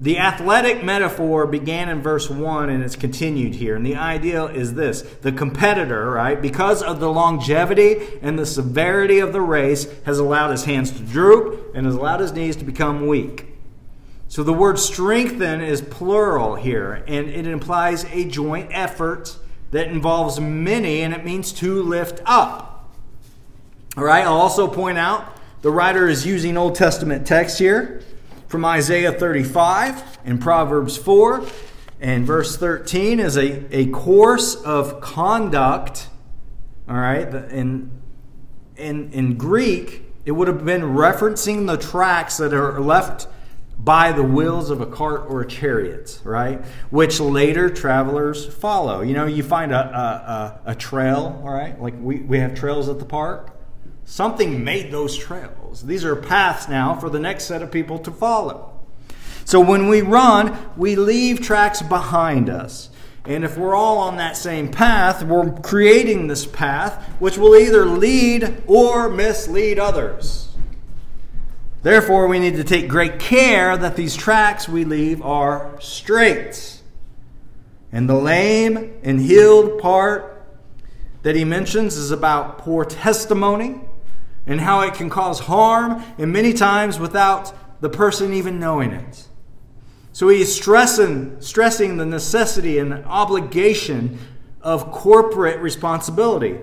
The 0.00 0.18
athletic 0.18 0.84
metaphor 0.84 1.46
began 1.46 1.88
in 1.88 2.02
verse 2.02 2.28
1 2.28 2.68
and 2.68 2.84
it's 2.84 2.94
continued 2.94 3.54
here. 3.54 3.74
And 3.74 3.86
the 3.86 3.96
idea 3.96 4.44
is 4.44 4.74
this 4.74 5.02
the 5.22 5.32
competitor, 5.32 6.10
right, 6.10 6.40
because 6.40 6.82
of 6.82 7.00
the 7.00 7.10
longevity 7.10 8.18
and 8.20 8.38
the 8.38 8.46
severity 8.46 9.18
of 9.18 9.32
the 9.32 9.40
race, 9.40 9.86
has 10.02 10.18
allowed 10.18 10.50
his 10.50 10.66
hands 10.66 10.90
to 10.92 11.02
droop 11.02 11.74
and 11.74 11.86
has 11.86 11.94
allowed 11.94 12.20
his 12.20 12.32
knees 12.32 12.54
to 12.56 12.64
become 12.64 13.06
weak. 13.06 13.53
So 14.34 14.42
the 14.42 14.52
word 14.52 14.80
strengthen 14.80 15.60
is 15.60 15.80
plural 15.80 16.56
here, 16.56 17.04
and 17.06 17.30
it 17.30 17.46
implies 17.46 18.04
a 18.06 18.24
joint 18.24 18.68
effort 18.72 19.38
that 19.70 19.86
involves 19.86 20.40
many, 20.40 21.02
and 21.02 21.14
it 21.14 21.24
means 21.24 21.52
to 21.52 21.80
lift 21.84 22.20
up. 22.26 22.92
All 23.96 24.02
right, 24.02 24.24
I'll 24.24 24.40
also 24.40 24.66
point 24.66 24.98
out 24.98 25.38
the 25.62 25.70
writer 25.70 26.08
is 26.08 26.26
using 26.26 26.56
Old 26.56 26.74
Testament 26.74 27.28
text 27.28 27.60
here 27.60 28.02
from 28.48 28.64
Isaiah 28.64 29.12
35 29.12 30.18
and 30.24 30.40
Proverbs 30.40 30.96
4 30.96 31.46
and 32.00 32.26
verse 32.26 32.56
13 32.56 33.20
is 33.20 33.36
a, 33.36 33.72
a 33.72 33.86
course 33.90 34.56
of 34.56 35.00
conduct. 35.00 36.08
All 36.88 36.96
right, 36.96 37.32
in, 37.52 37.88
in, 38.76 39.12
in 39.12 39.36
Greek, 39.36 40.02
it 40.24 40.32
would 40.32 40.48
have 40.48 40.64
been 40.64 40.82
referencing 40.82 41.68
the 41.68 41.76
tracks 41.76 42.38
that 42.38 42.52
are 42.52 42.80
left 42.80 43.28
by 43.78 44.12
the 44.12 44.22
wheels 44.22 44.70
of 44.70 44.80
a 44.80 44.86
cart 44.86 45.26
or 45.28 45.40
a 45.40 45.46
chariot, 45.46 46.20
right? 46.24 46.64
Which 46.90 47.20
later 47.20 47.68
travelers 47.68 48.46
follow. 48.46 49.02
You 49.02 49.14
know, 49.14 49.26
you 49.26 49.42
find 49.42 49.72
a, 49.72 49.76
a, 49.76 50.70
a, 50.70 50.72
a 50.72 50.74
trail, 50.74 51.42
all 51.44 51.52
right? 51.52 51.80
Like 51.80 51.94
we, 51.98 52.20
we 52.20 52.38
have 52.38 52.54
trails 52.54 52.88
at 52.88 52.98
the 52.98 53.04
park. 53.04 53.50
Something 54.04 54.64
made 54.64 54.90
those 54.90 55.16
trails. 55.16 55.82
These 55.82 56.04
are 56.04 56.14
paths 56.14 56.68
now 56.68 56.94
for 56.94 57.10
the 57.10 57.18
next 57.18 57.44
set 57.44 57.62
of 57.62 57.70
people 57.70 57.98
to 58.00 58.10
follow. 58.10 58.70
So 59.44 59.60
when 59.60 59.88
we 59.88 60.00
run, 60.00 60.56
we 60.76 60.96
leave 60.96 61.40
tracks 61.40 61.82
behind 61.82 62.48
us. 62.48 62.90
And 63.26 63.44
if 63.44 63.56
we're 63.56 63.74
all 63.74 63.98
on 63.98 64.18
that 64.18 64.36
same 64.36 64.70
path, 64.70 65.22
we're 65.22 65.50
creating 65.60 66.26
this 66.26 66.44
path 66.44 67.02
which 67.18 67.38
will 67.38 67.56
either 67.56 67.86
lead 67.86 68.62
or 68.66 69.08
mislead 69.08 69.78
others. 69.78 70.53
Therefore, 71.84 72.28
we 72.28 72.38
need 72.38 72.56
to 72.56 72.64
take 72.64 72.88
great 72.88 73.18
care 73.18 73.76
that 73.76 73.94
these 73.94 74.16
tracks 74.16 74.66
we 74.66 74.86
leave 74.86 75.20
are 75.20 75.78
straight. 75.82 76.80
And 77.92 78.08
the 78.08 78.14
lame 78.14 78.98
and 79.02 79.20
healed 79.20 79.82
part 79.82 80.42
that 81.24 81.36
he 81.36 81.44
mentions 81.44 81.98
is 81.98 82.10
about 82.10 82.56
poor 82.56 82.86
testimony 82.86 83.82
and 84.46 84.62
how 84.62 84.80
it 84.80 84.94
can 84.94 85.10
cause 85.10 85.40
harm, 85.40 86.02
and 86.16 86.32
many 86.32 86.54
times 86.54 86.98
without 86.98 87.52
the 87.82 87.90
person 87.90 88.32
even 88.32 88.58
knowing 88.58 88.92
it. 88.92 89.28
So 90.12 90.30
he 90.30 90.40
is 90.40 90.54
stressing, 90.54 91.38
stressing 91.42 91.98
the 91.98 92.06
necessity 92.06 92.78
and 92.78 92.94
obligation 93.04 94.18
of 94.62 94.90
corporate 94.90 95.60
responsibility 95.60 96.58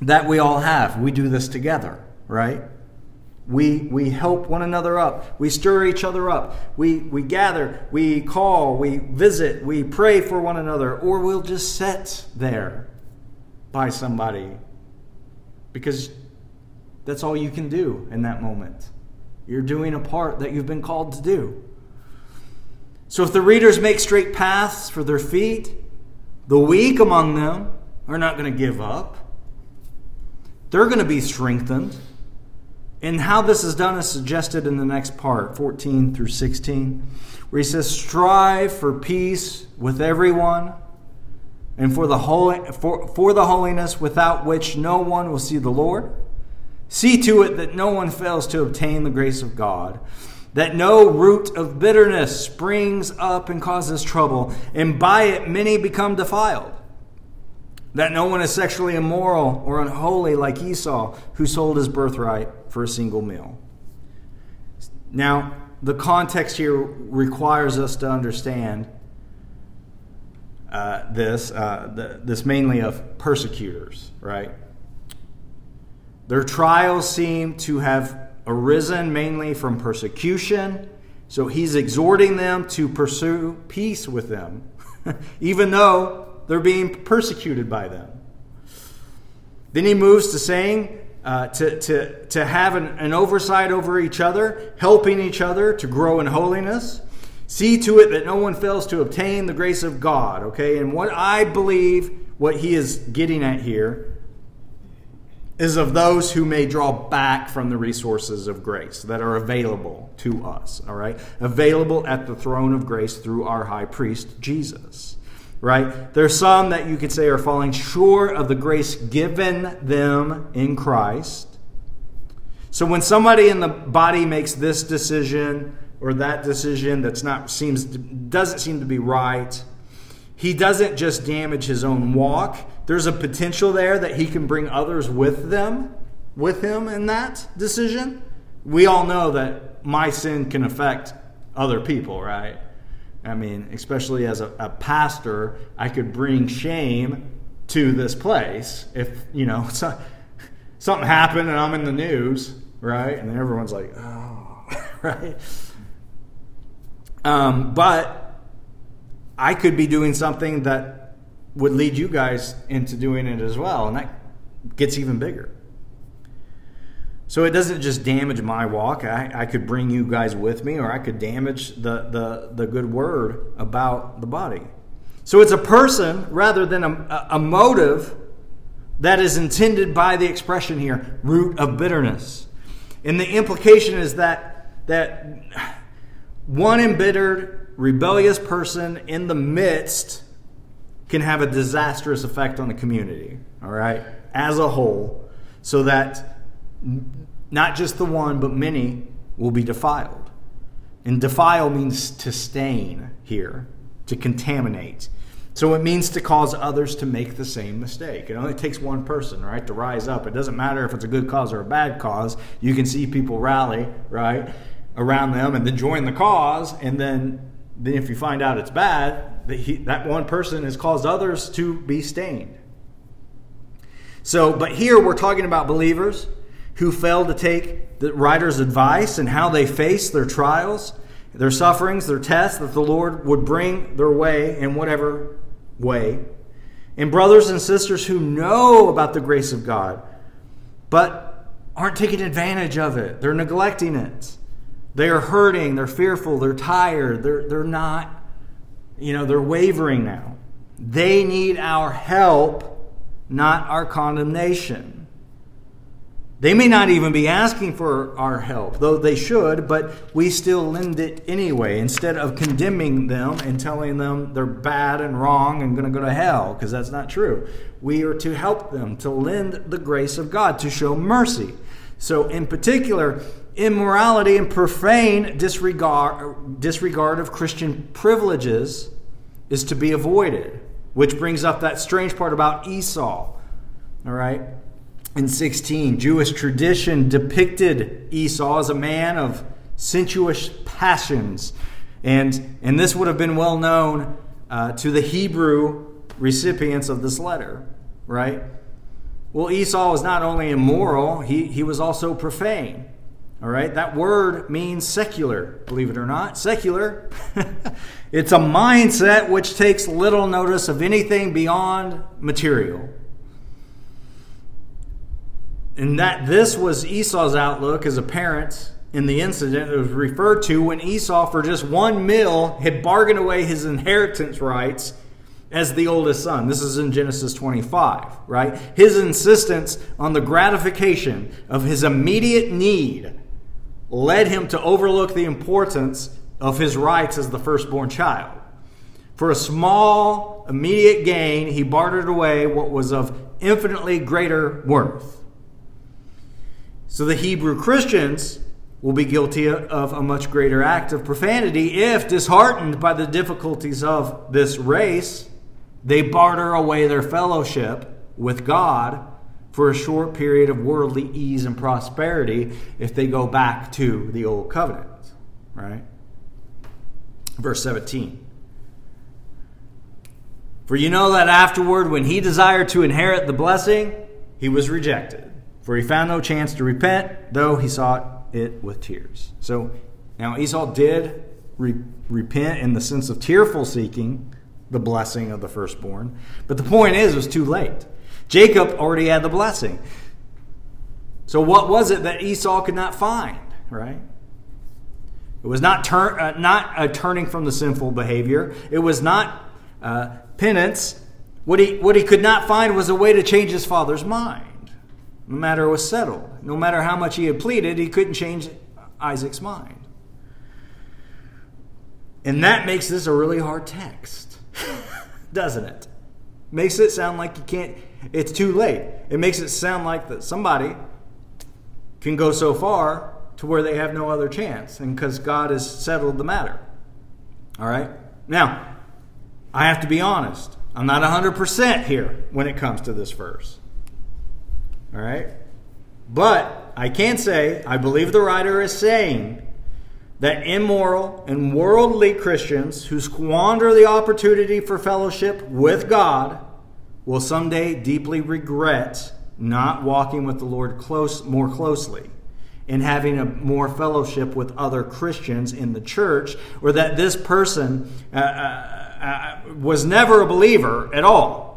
that 0.00 0.28
we 0.28 0.38
all 0.38 0.60
have. 0.60 1.00
We 1.00 1.10
do 1.10 1.28
this 1.28 1.48
together, 1.48 2.04
right? 2.28 2.62
We, 3.46 3.78
we 3.78 4.10
help 4.10 4.48
one 4.48 4.62
another 4.62 4.98
up. 4.98 5.38
We 5.38 5.50
stir 5.50 5.84
each 5.84 6.02
other 6.02 6.30
up. 6.30 6.56
We, 6.78 6.98
we 6.98 7.22
gather, 7.22 7.86
we 7.90 8.22
call, 8.22 8.76
we 8.76 8.98
visit, 8.98 9.64
we 9.64 9.84
pray 9.84 10.22
for 10.22 10.40
one 10.40 10.56
another, 10.56 10.98
or 10.98 11.20
we'll 11.20 11.42
just 11.42 11.76
sit 11.76 12.24
there 12.34 12.88
by 13.70 13.90
somebody 13.90 14.50
because 15.72 16.10
that's 17.04 17.22
all 17.22 17.36
you 17.36 17.50
can 17.50 17.68
do 17.68 18.08
in 18.10 18.22
that 18.22 18.42
moment. 18.42 18.88
You're 19.46 19.62
doing 19.62 19.92
a 19.92 20.00
part 20.00 20.38
that 20.38 20.52
you've 20.52 20.66
been 20.66 20.80
called 20.80 21.12
to 21.14 21.22
do. 21.22 21.62
So 23.08 23.22
if 23.24 23.32
the 23.32 23.42
readers 23.42 23.78
make 23.78 24.00
straight 24.00 24.32
paths 24.32 24.88
for 24.88 25.04
their 25.04 25.18
feet, 25.18 25.70
the 26.48 26.58
weak 26.58 26.98
among 26.98 27.34
them 27.34 27.72
are 28.08 28.18
not 28.18 28.38
going 28.38 28.50
to 28.50 28.58
give 28.58 28.80
up. 28.80 29.16
They're 30.70 30.86
going 30.86 30.98
to 30.98 31.04
be 31.04 31.20
strengthened. 31.20 31.94
And 33.04 33.20
how 33.20 33.42
this 33.42 33.64
is 33.64 33.74
done 33.74 33.98
is 33.98 34.08
suggested 34.08 34.66
in 34.66 34.78
the 34.78 34.84
next 34.86 35.18
part, 35.18 35.58
14 35.58 36.14
through 36.14 36.28
16, 36.28 37.06
where 37.50 37.60
he 37.60 37.62
says, 37.62 37.90
Strive 37.90 38.72
for 38.72 38.98
peace 38.98 39.66
with 39.76 40.00
everyone 40.00 40.72
and 41.76 41.94
for 41.94 42.06
the, 42.06 42.16
holy, 42.16 42.60
for, 42.72 43.06
for 43.08 43.34
the 43.34 43.44
holiness 43.44 44.00
without 44.00 44.46
which 44.46 44.78
no 44.78 44.96
one 44.96 45.30
will 45.30 45.38
see 45.38 45.58
the 45.58 45.68
Lord. 45.68 46.14
See 46.88 47.20
to 47.24 47.42
it 47.42 47.58
that 47.58 47.74
no 47.74 47.90
one 47.90 48.10
fails 48.10 48.46
to 48.46 48.62
obtain 48.62 49.04
the 49.04 49.10
grace 49.10 49.42
of 49.42 49.54
God, 49.54 50.00
that 50.54 50.74
no 50.74 51.06
root 51.06 51.54
of 51.58 51.78
bitterness 51.78 52.42
springs 52.42 53.12
up 53.18 53.50
and 53.50 53.60
causes 53.60 54.02
trouble, 54.02 54.54
and 54.72 54.98
by 54.98 55.24
it 55.24 55.46
many 55.46 55.76
become 55.76 56.14
defiled. 56.14 56.72
That 57.94 58.12
no 58.12 58.24
one 58.24 58.40
is 58.42 58.52
sexually 58.52 58.96
immoral 58.96 59.62
or 59.64 59.80
unholy 59.80 60.34
like 60.34 60.60
Esau, 60.60 61.16
who 61.34 61.46
sold 61.46 61.76
his 61.76 61.88
birthright 61.88 62.48
for 62.68 62.82
a 62.82 62.88
single 62.88 63.22
meal. 63.22 63.58
Now, 65.12 65.54
the 65.80 65.94
context 65.94 66.56
here 66.56 66.74
requires 66.74 67.78
us 67.78 67.94
to 67.96 68.10
understand 68.10 68.88
uh, 70.72 71.12
this, 71.12 71.52
uh, 71.52 71.92
the, 71.94 72.20
this 72.24 72.44
mainly 72.44 72.80
of 72.80 73.16
persecutors, 73.16 74.10
right? 74.20 74.50
Their 76.26 76.42
trials 76.42 77.08
seem 77.08 77.56
to 77.58 77.78
have 77.78 78.30
arisen 78.46 79.12
mainly 79.12 79.54
from 79.54 79.78
persecution. 79.78 80.88
So 81.28 81.46
he's 81.46 81.74
exhorting 81.74 82.36
them 82.36 82.66
to 82.70 82.88
pursue 82.88 83.62
peace 83.68 84.08
with 84.08 84.28
them, 84.28 84.68
even 85.40 85.70
though 85.70 86.33
they're 86.46 86.60
being 86.60 87.04
persecuted 87.04 87.68
by 87.68 87.88
them. 87.88 88.10
Then 89.72 89.84
he 89.84 89.94
moves 89.94 90.30
to 90.32 90.38
saying, 90.38 91.00
uh, 91.24 91.48
to, 91.48 91.80
to, 91.80 92.26
to 92.26 92.44
have 92.44 92.76
an, 92.76 92.86
an 92.98 93.12
oversight 93.12 93.72
over 93.72 93.98
each 93.98 94.20
other, 94.20 94.74
helping 94.78 95.20
each 95.20 95.40
other 95.40 95.72
to 95.74 95.86
grow 95.86 96.20
in 96.20 96.26
holiness. 96.26 97.00
See 97.46 97.78
to 97.78 97.98
it 97.98 98.10
that 98.10 98.26
no 98.26 98.36
one 98.36 98.54
fails 98.54 98.86
to 98.88 99.00
obtain 99.00 99.46
the 99.46 99.54
grace 99.54 99.82
of 99.82 100.00
God, 100.00 100.42
okay? 100.42 100.78
And 100.78 100.92
what 100.92 101.10
I 101.12 101.44
believe, 101.44 102.10
what 102.38 102.56
he 102.56 102.74
is 102.74 102.98
getting 102.98 103.42
at 103.42 103.60
here, 103.60 104.18
is 105.58 105.76
of 105.76 105.94
those 105.94 106.32
who 106.32 106.44
may 106.44 106.66
draw 106.66 106.90
back 106.90 107.48
from 107.48 107.70
the 107.70 107.76
resources 107.76 108.48
of 108.48 108.62
grace 108.62 109.02
that 109.02 109.20
are 109.20 109.36
available 109.36 110.10
to 110.16 110.44
us, 110.44 110.82
all 110.88 110.96
right? 110.96 111.18
Available 111.38 112.06
at 112.06 112.26
the 112.26 112.34
throne 112.34 112.74
of 112.74 112.86
grace 112.86 113.16
through 113.16 113.44
our 113.44 113.64
high 113.64 113.84
priest, 113.84 114.40
Jesus, 114.40 115.16
right? 115.64 116.12
There's 116.12 116.38
some 116.38 116.70
that 116.70 116.86
you 116.86 116.96
could 116.96 117.10
say 117.10 117.26
are 117.26 117.38
falling 117.38 117.72
short 117.72 118.36
of 118.36 118.48
the 118.48 118.54
grace 118.54 118.94
given 118.94 119.76
them 119.82 120.50
in 120.54 120.76
Christ. 120.76 121.58
So 122.70 122.86
when 122.86 123.02
somebody 123.02 123.48
in 123.48 123.60
the 123.60 123.68
body 123.68 124.24
makes 124.24 124.52
this 124.52 124.82
decision 124.82 125.76
or 126.00 126.12
that 126.14 126.44
decision 126.44 127.02
that's 127.02 127.22
not 127.22 127.50
seems 127.50 127.84
doesn't 127.84 128.58
seem 128.58 128.80
to 128.80 128.86
be 128.86 128.98
right, 128.98 129.62
he 130.36 130.52
doesn't 130.52 130.96
just 130.96 131.24
damage 131.24 131.64
his 131.64 131.82
own 131.82 132.12
walk 132.12 132.58
there's 132.86 133.06
a 133.06 133.12
potential 133.12 133.72
there 133.72 133.98
that 133.98 134.16
he 134.16 134.26
can 134.26 134.46
bring 134.46 134.68
others 134.68 135.08
with 135.08 135.50
them, 135.50 135.94
with 136.36 136.62
him 136.62 136.88
in 136.88 137.06
that 137.06 137.46
decision. 137.56 138.22
We 138.64 138.86
all 138.86 139.06
know 139.06 139.30
that 139.32 139.84
my 139.84 140.10
sin 140.10 140.50
can 140.50 140.64
affect 140.64 141.14
other 141.56 141.80
people, 141.80 142.22
right? 142.22 142.58
I 143.24 143.34
mean, 143.34 143.68
especially 143.72 144.26
as 144.26 144.40
a, 144.40 144.52
a 144.58 144.68
pastor, 144.68 145.58
I 145.78 145.88
could 145.88 146.12
bring 146.12 146.46
shame 146.46 147.30
to 147.68 147.92
this 147.92 148.14
place 148.14 148.86
if, 148.94 149.24
you 149.32 149.46
know, 149.46 149.68
so, 149.72 149.98
something 150.78 151.06
happened 151.06 151.48
and 151.48 151.58
I'm 151.58 151.74
in 151.74 151.84
the 151.84 151.92
news, 151.92 152.54
right? 152.80 153.18
And 153.18 153.30
then 153.30 153.38
everyone's 153.38 153.72
like, 153.72 153.92
oh, 153.96 154.66
right? 155.02 155.36
Um, 157.24 157.72
but 157.72 158.42
I 159.38 159.54
could 159.54 159.76
be 159.76 159.86
doing 159.86 160.12
something 160.12 160.64
that 160.64 161.16
would 161.54 161.72
lead 161.72 161.96
you 161.96 162.08
guys 162.08 162.54
into 162.68 162.96
doing 162.96 163.26
it 163.26 163.40
as 163.40 163.56
well. 163.56 163.88
And 163.88 163.96
that 163.96 164.76
gets 164.76 164.98
even 164.98 165.18
bigger. 165.18 165.50
So 167.34 167.42
it 167.42 167.50
doesn't 167.50 167.80
just 167.80 168.04
damage 168.04 168.40
my 168.42 168.64
walk. 168.64 169.02
I, 169.02 169.28
I 169.34 169.46
could 169.46 169.66
bring 169.66 169.90
you 169.90 170.04
guys 170.04 170.36
with 170.36 170.64
me, 170.64 170.78
or 170.78 170.92
I 170.92 171.00
could 171.00 171.18
damage 171.18 171.74
the, 171.74 172.08
the, 172.08 172.50
the 172.54 172.64
good 172.64 172.92
word 172.92 173.52
about 173.58 174.20
the 174.20 174.26
body. 174.28 174.62
So 175.24 175.40
it's 175.40 175.50
a 175.50 175.58
person 175.58 176.28
rather 176.30 176.64
than 176.64 176.84
a, 176.84 177.26
a 177.30 177.38
motive 177.40 178.14
that 179.00 179.18
is 179.18 179.36
intended 179.36 179.92
by 179.92 180.16
the 180.16 180.26
expression 180.26 180.78
here 180.78 181.18
root 181.24 181.58
of 181.58 181.76
bitterness. 181.76 182.46
And 183.02 183.18
the 183.18 183.28
implication 183.28 183.98
is 183.98 184.14
that, 184.14 184.86
that 184.86 185.26
one 186.46 186.78
embittered, 186.78 187.74
rebellious 187.76 188.38
person 188.38 189.00
in 189.08 189.26
the 189.26 189.34
midst 189.34 190.22
can 191.08 191.20
have 191.20 191.42
a 191.42 191.48
disastrous 191.48 192.22
effect 192.22 192.60
on 192.60 192.68
the 192.68 192.74
community, 192.74 193.40
all 193.60 193.70
right, 193.70 194.04
as 194.32 194.60
a 194.60 194.68
whole, 194.68 195.28
so 195.62 195.82
that 195.82 196.30
not 197.54 197.76
just 197.76 197.98
the 197.98 198.04
one, 198.04 198.40
but 198.40 198.52
many 198.52 199.04
will 199.36 199.52
be 199.52 199.62
defiled. 199.62 200.30
And 201.04 201.20
defile 201.20 201.70
means 201.70 202.10
to 202.10 202.32
stain 202.32 203.10
here, 203.22 203.68
to 204.06 204.16
contaminate. 204.16 205.08
So 205.54 205.72
it 205.74 205.82
means 205.82 206.10
to 206.10 206.20
cause 206.20 206.52
others 206.52 206.96
to 206.96 207.06
make 207.06 207.36
the 207.36 207.44
same 207.44 207.78
mistake. 207.78 208.28
It 208.28 208.34
only 208.34 208.54
takes 208.54 208.80
one 208.80 209.04
person, 209.04 209.44
right, 209.44 209.64
to 209.68 209.72
rise 209.72 210.08
up. 210.08 210.26
It 210.26 210.34
doesn't 210.34 210.56
matter 210.56 210.84
if 210.84 210.92
it's 210.94 211.04
a 211.04 211.08
good 211.08 211.28
cause 211.28 211.52
or 211.52 211.60
a 211.60 211.64
bad 211.64 212.00
cause. 212.00 212.36
You 212.60 212.74
can 212.74 212.86
see 212.86 213.06
people 213.06 213.38
rally, 213.38 213.86
right, 214.10 214.52
around 214.96 215.30
them 215.32 215.54
and 215.54 215.64
then 215.64 215.76
join 215.76 216.06
the 216.06 216.12
cause, 216.12 216.74
and 216.82 216.98
then 216.98 217.52
then 217.76 217.94
if 217.94 218.08
you 218.08 218.14
find 218.14 218.40
out 218.40 218.58
it's 218.58 218.70
bad, 218.70 219.48
that, 219.48 219.58
he, 219.58 219.76
that 219.78 220.06
one 220.06 220.24
person 220.24 220.62
has 220.62 220.76
caused 220.76 221.04
others 221.04 221.50
to 221.50 221.80
be 221.80 222.02
stained. 222.02 222.56
So, 224.22 224.52
but 224.52 224.72
here 224.72 225.00
we're 225.00 225.16
talking 225.16 225.44
about 225.44 225.66
believers 225.66 226.28
who 226.74 226.90
failed 226.90 227.28
to 227.28 227.34
take 227.34 227.98
the 227.98 228.12
writer's 228.12 228.58
advice 228.58 229.18
and 229.18 229.28
how 229.28 229.48
they 229.48 229.66
face 229.66 230.10
their 230.10 230.24
trials, 230.24 230.92
their 231.32 231.50
sufferings, 231.50 232.06
their 232.06 232.18
tests 232.18 232.58
that 232.58 232.72
the 232.74 232.82
Lord 232.82 233.24
would 233.26 233.44
bring 233.44 233.96
their 233.96 234.10
way 234.10 234.58
in 234.58 234.74
whatever 234.74 235.36
way. 235.78 236.24
And 236.96 237.10
brothers 237.10 237.48
and 237.48 237.60
sisters 237.60 238.06
who 238.06 238.20
know 238.20 238.88
about 238.88 239.14
the 239.14 239.20
grace 239.20 239.52
of 239.52 239.66
God, 239.66 240.02
but 240.90 241.52
aren't 241.76 241.96
taking 241.96 242.20
advantage 242.20 242.78
of 242.78 242.96
it. 242.96 243.20
They're 243.20 243.34
neglecting 243.34 243.96
it. 243.96 244.36
They 244.94 245.08
are 245.08 245.20
hurting, 245.20 245.74
they're 245.74 245.88
fearful, 245.88 246.38
they're 246.38 246.54
tired, 246.54 247.24
they're, 247.24 247.48
they're 247.48 247.64
not, 247.64 248.22
you 248.96 249.12
know, 249.12 249.24
they're 249.24 249.42
wavering 249.42 250.04
now. 250.04 250.36
They 250.78 251.24
need 251.24 251.56
our 251.56 251.90
help, 251.90 252.94
not 253.28 253.68
our 253.68 253.86
condemnation. 253.86 254.93
They 256.44 256.52
may 256.52 256.68
not 256.68 256.90
even 256.90 257.10
be 257.10 257.26
asking 257.26 257.74
for 257.76 258.14
our 258.18 258.40
help, 258.40 258.78
though 258.78 258.98
they 258.98 259.16
should, 259.16 259.66
but 259.66 259.94
we 260.14 260.28
still 260.28 260.72
lend 260.72 261.00
it 261.00 261.24
anyway 261.26 261.78
instead 261.80 262.18
of 262.18 262.36
condemning 262.36 263.06
them 263.06 263.38
and 263.40 263.58
telling 263.58 263.96
them 263.96 264.34
they're 264.34 264.44
bad 264.44 265.00
and 265.00 265.18
wrong 265.18 265.62
and 265.62 265.74
going 265.74 265.90
to 265.90 265.98
go 265.98 266.04
to 266.04 266.12
hell, 266.12 266.52
because 266.52 266.70
that's 266.70 266.90
not 266.90 267.08
true. 267.08 267.48
We 267.80 268.02
are 268.02 268.12
to 268.16 268.34
help 268.34 268.72
them, 268.72 268.98
to 268.98 269.08
lend 269.08 269.54
the 269.70 269.78
grace 269.78 270.18
of 270.18 270.30
God, 270.30 270.58
to 270.58 270.68
show 270.68 270.94
mercy. 270.94 271.54
So, 271.96 272.28
in 272.28 272.46
particular, 272.46 273.22
immorality 273.56 274.36
and 274.36 274.50
profane 274.50 275.38
disregard, 275.38 276.60
disregard 276.60 277.20
of 277.20 277.32
Christian 277.32 277.88
privileges 277.94 278.90
is 279.48 279.64
to 279.64 279.74
be 279.74 279.92
avoided, 279.92 280.60
which 280.92 281.18
brings 281.18 281.42
up 281.42 281.62
that 281.62 281.80
strange 281.80 282.14
part 282.14 282.34
about 282.34 282.68
Esau. 282.68 283.32
All 284.04 284.12
right? 284.12 284.42
In 285.16 285.28
16, 285.28 286.00
Jewish 286.00 286.32
tradition 286.32 287.08
depicted 287.08 288.08
Esau 288.10 288.58
as 288.58 288.68
a 288.68 288.74
man 288.74 289.16
of 289.16 289.44
sensuous 289.76 290.50
passions. 290.64 291.52
And, 292.02 292.58
and 292.62 292.80
this 292.80 292.96
would 292.96 293.06
have 293.06 293.16
been 293.16 293.36
well 293.36 293.56
known 293.56 294.18
uh, 294.50 294.72
to 294.72 294.90
the 294.90 295.00
Hebrew 295.00 296.02
recipients 296.18 296.88
of 296.88 297.00
this 297.00 297.20
letter, 297.20 297.64
right? 298.08 298.42
Well, 299.32 299.52
Esau 299.52 299.92
was 299.92 300.02
not 300.02 300.22
only 300.22 300.50
immoral, 300.50 301.20
he, 301.20 301.46
he 301.46 301.62
was 301.62 301.78
also 301.78 302.14
profane. 302.14 302.86
All 303.40 303.48
right, 303.48 303.72
that 303.74 303.94
word 303.94 304.50
means 304.50 304.86
secular, 304.86 305.60
believe 305.66 305.90
it 305.90 305.96
or 305.96 306.06
not. 306.06 306.38
Secular. 306.38 307.10
it's 308.12 308.32
a 308.32 308.38
mindset 308.38 309.28
which 309.28 309.56
takes 309.56 309.86
little 309.86 310.26
notice 310.26 310.68
of 310.68 310.82
anything 310.82 311.32
beyond 311.32 312.02
material. 312.20 312.88
And 315.76 315.98
that 315.98 316.26
this 316.26 316.56
was 316.56 316.86
Esau's 316.86 317.34
outlook 317.34 317.84
as 317.84 317.96
a 317.96 318.02
parent 318.02 318.72
in 318.92 319.06
the 319.06 319.20
incident 319.20 319.70
that 319.70 319.76
was 319.76 319.88
referred 319.88 320.42
to 320.42 320.62
when 320.62 320.80
Esau, 320.80 321.26
for 321.30 321.42
just 321.42 321.64
one 321.64 322.06
meal, 322.06 322.58
had 322.60 322.82
bargained 322.82 323.18
away 323.18 323.44
his 323.44 323.64
inheritance 323.64 324.40
rights 324.40 324.94
as 325.50 325.74
the 325.74 325.88
oldest 325.88 326.22
son. 326.22 326.46
This 326.46 326.62
is 326.62 326.78
in 326.78 326.92
Genesis 326.92 327.34
25, 327.34 328.06
right? 328.28 328.56
His 328.76 328.96
insistence 328.98 329.78
on 329.98 330.12
the 330.12 330.20
gratification 330.20 331.32
of 331.48 331.64
his 331.64 331.82
immediate 331.82 332.52
need 332.52 333.18
led 333.90 334.28
him 334.28 334.46
to 334.48 334.62
overlook 334.62 335.14
the 335.14 335.24
importance 335.24 336.16
of 336.40 336.58
his 336.58 336.76
rights 336.76 337.18
as 337.18 337.30
the 337.30 337.38
firstborn 337.38 337.88
child. 337.88 338.40
For 339.16 339.30
a 339.30 339.36
small, 339.36 340.44
immediate 340.48 341.04
gain, 341.04 341.48
he 341.48 341.62
bartered 341.62 342.08
away 342.08 342.46
what 342.46 342.70
was 342.70 342.92
of 342.92 343.16
infinitely 343.40 343.98
greater 344.00 344.62
worth. 344.66 345.23
So 346.94 347.04
the 347.04 347.16
Hebrew 347.16 347.60
Christians 347.60 348.38
will 348.80 348.92
be 348.92 349.04
guilty 349.04 349.48
of 349.48 349.92
a 349.92 350.00
much 350.00 350.30
greater 350.30 350.62
act 350.62 350.92
of 350.92 351.04
profanity 351.04 351.82
if, 351.82 352.06
disheartened 352.06 352.78
by 352.78 352.92
the 352.92 353.04
difficulties 353.04 353.82
of 353.82 354.32
this 354.32 354.58
race, 354.58 355.28
they 355.82 356.02
barter 356.02 356.52
away 356.52 356.86
their 356.86 357.02
fellowship 357.02 358.00
with 358.16 358.46
God 358.46 359.04
for 359.50 359.70
a 359.70 359.74
short 359.74 360.14
period 360.14 360.50
of 360.50 360.60
worldly 360.60 361.10
ease 361.10 361.44
and 361.44 361.58
prosperity 361.58 362.52
if 362.78 362.94
they 362.94 363.08
go 363.08 363.26
back 363.26 363.72
to 363.72 364.12
the 364.12 364.24
old 364.24 364.48
covenant, 364.48 365.10
right? 365.52 365.82
Verse 367.38 367.60
17. 367.60 368.24
For 370.66 370.76
you 370.76 370.90
know 370.90 371.10
that 371.10 371.28
afterward, 371.28 371.90
when 371.90 372.04
he 372.04 372.20
desired 372.20 372.68
to 372.68 372.84
inherit 372.84 373.26
the 373.26 373.32
blessing, 373.32 373.96
he 374.38 374.48
was 374.48 374.70
rejected. 374.70 375.33
For 375.64 375.76
he 375.76 375.82
found 375.82 376.08
no 376.08 376.20
chance 376.20 376.54
to 376.54 376.64
repent, 376.64 377.32
though 377.32 377.56
he 377.56 377.68
sought 377.68 378.26
it 378.32 378.62
with 378.62 378.80
tears. 378.80 379.32
So 379.40 379.70
now 380.18 380.36
Esau 380.36 380.72
did 380.72 381.24
re- 381.56 381.74
repent 382.08 382.60
in 382.60 382.74
the 382.74 382.80
sense 382.80 383.08
of 383.08 383.18
tearful 383.18 383.64
seeking 383.64 384.34
the 384.70 384.78
blessing 384.78 385.32
of 385.32 385.40
the 385.40 385.48
firstborn. 385.48 386.18
But 386.46 386.58
the 386.58 386.62
point 386.62 386.96
is, 386.96 387.14
it 387.14 387.16
was 387.16 387.26
too 387.26 387.46
late. 387.46 387.86
Jacob 388.28 388.70
already 388.78 389.06
had 389.06 389.22
the 389.22 389.28
blessing. 389.30 389.78
So, 391.26 391.40
what 391.40 391.70
was 391.70 391.90
it 391.90 392.02
that 392.02 392.22
Esau 392.22 392.60
could 392.62 392.74
not 392.74 392.94
find, 392.94 393.38
right? 393.70 394.00
It 395.42 395.46
was 395.46 395.60
not, 395.60 395.84
turn, 395.84 396.18
uh, 396.18 396.38
not 396.38 396.72
a 396.76 396.88
turning 396.88 397.26
from 397.26 397.44
the 397.44 397.52
sinful 397.52 397.92
behavior. 397.92 398.54
It 398.70 398.78
was 398.78 399.00
not 399.00 399.44
uh, 399.82 400.16
penance. 400.36 401.00
What 401.44 401.58
he, 401.58 401.78
what 401.78 401.96
he 401.96 402.02
could 402.02 402.22
not 402.22 402.48
find 402.48 402.76
was 402.76 402.88
a 402.88 402.94
way 402.94 403.12
to 403.12 403.22
change 403.22 403.50
his 403.50 403.64
father's 403.64 404.04
mind. 404.04 404.46
No 405.26 405.36
matter 405.36 405.68
was 405.68 405.88
settled. 405.88 406.42
No 406.42 406.56
matter 406.56 406.82
how 406.82 406.96
much 406.96 407.16
he 407.16 407.24
had 407.26 407.40
pleaded, 407.40 407.78
he 407.78 407.88
couldn't 407.88 408.14
change 408.14 408.48
Isaac's 409.00 409.40
mind. 409.40 409.80
And 412.24 412.42
that 412.42 412.66
makes 412.66 412.88
this 412.88 413.06
a 413.06 413.12
really 413.12 413.38
hard 413.38 413.66
text, 413.66 414.38
doesn't 415.32 415.64
it? 415.64 415.88
Makes 416.50 416.78
it 416.78 416.90
sound 416.90 417.18
like 417.18 417.36
you 417.36 417.44
can't, 417.44 417.76
it's 418.12 418.32
too 418.32 418.52
late. 418.52 418.82
It 419.10 419.18
makes 419.18 419.40
it 419.40 419.48
sound 419.48 419.84
like 419.84 420.08
that 420.08 420.22
somebody 420.22 420.74
can 422.00 422.16
go 422.16 422.32
so 422.32 422.54
far 422.54 423.14
to 423.36 423.46
where 423.46 423.62
they 423.62 423.76
have 423.76 423.92
no 423.92 424.08
other 424.08 424.28
chance, 424.28 424.80
and 424.80 424.94
because 424.94 425.18
God 425.18 425.50
has 425.50 425.84
settled 425.84 426.18
the 426.18 426.24
matter. 426.24 426.60
All 427.58 427.66
right? 427.66 427.90
Now, 428.28 428.76
I 429.52 429.66
have 429.66 429.80
to 429.80 429.86
be 429.86 430.00
honest. 430.00 430.56
I'm 430.74 430.86
not 430.86 431.02
100% 431.02 431.84
here 431.84 432.24
when 432.30 432.46
it 432.46 432.56
comes 432.56 432.80
to 432.82 432.92
this 432.92 433.12
verse. 433.12 433.58
All 434.94 435.00
right? 435.00 435.28
But 436.08 436.72
I 436.76 436.88
can 436.88 437.18
say, 437.18 437.64
I 437.64 437.76
believe 437.76 438.12
the 438.12 438.20
writer 438.20 438.60
is 438.60 438.76
saying 438.76 439.46
that 440.20 440.46
immoral 440.46 441.24
and 441.26 441.54
worldly 441.54 442.14
Christians 442.14 442.86
who 442.86 443.00
squander 443.00 443.74
the 443.74 443.86
opportunity 443.86 444.60
for 444.60 444.78
fellowship 444.78 445.48
with 445.48 445.88
God 445.88 446.44
will 447.04 447.20
someday 447.20 447.74
deeply 447.74 448.20
regret 448.20 449.12
not 449.36 449.82
walking 449.82 450.24
with 450.24 450.38
the 450.38 450.44
Lord 450.44 450.78
close, 450.78 451.24
more 451.24 451.48
closely 451.48 452.10
and 452.68 452.82
having 452.82 453.18
a 453.18 453.24
more 453.24 453.68
fellowship 453.68 454.34
with 454.34 454.56
other 454.56 454.82
Christians 454.82 455.52
in 455.52 455.72
the 455.72 455.80
church, 455.80 456.34
or 456.62 456.72
that 456.72 456.96
this 456.96 457.14
person 457.14 457.90
uh, 458.12 458.16
uh, 458.16 459.40
uh, 459.50 459.54
was 459.54 459.84
never 459.84 460.22
a 460.22 460.26
believer 460.26 460.94
at 460.94 461.04
all. 461.04 461.53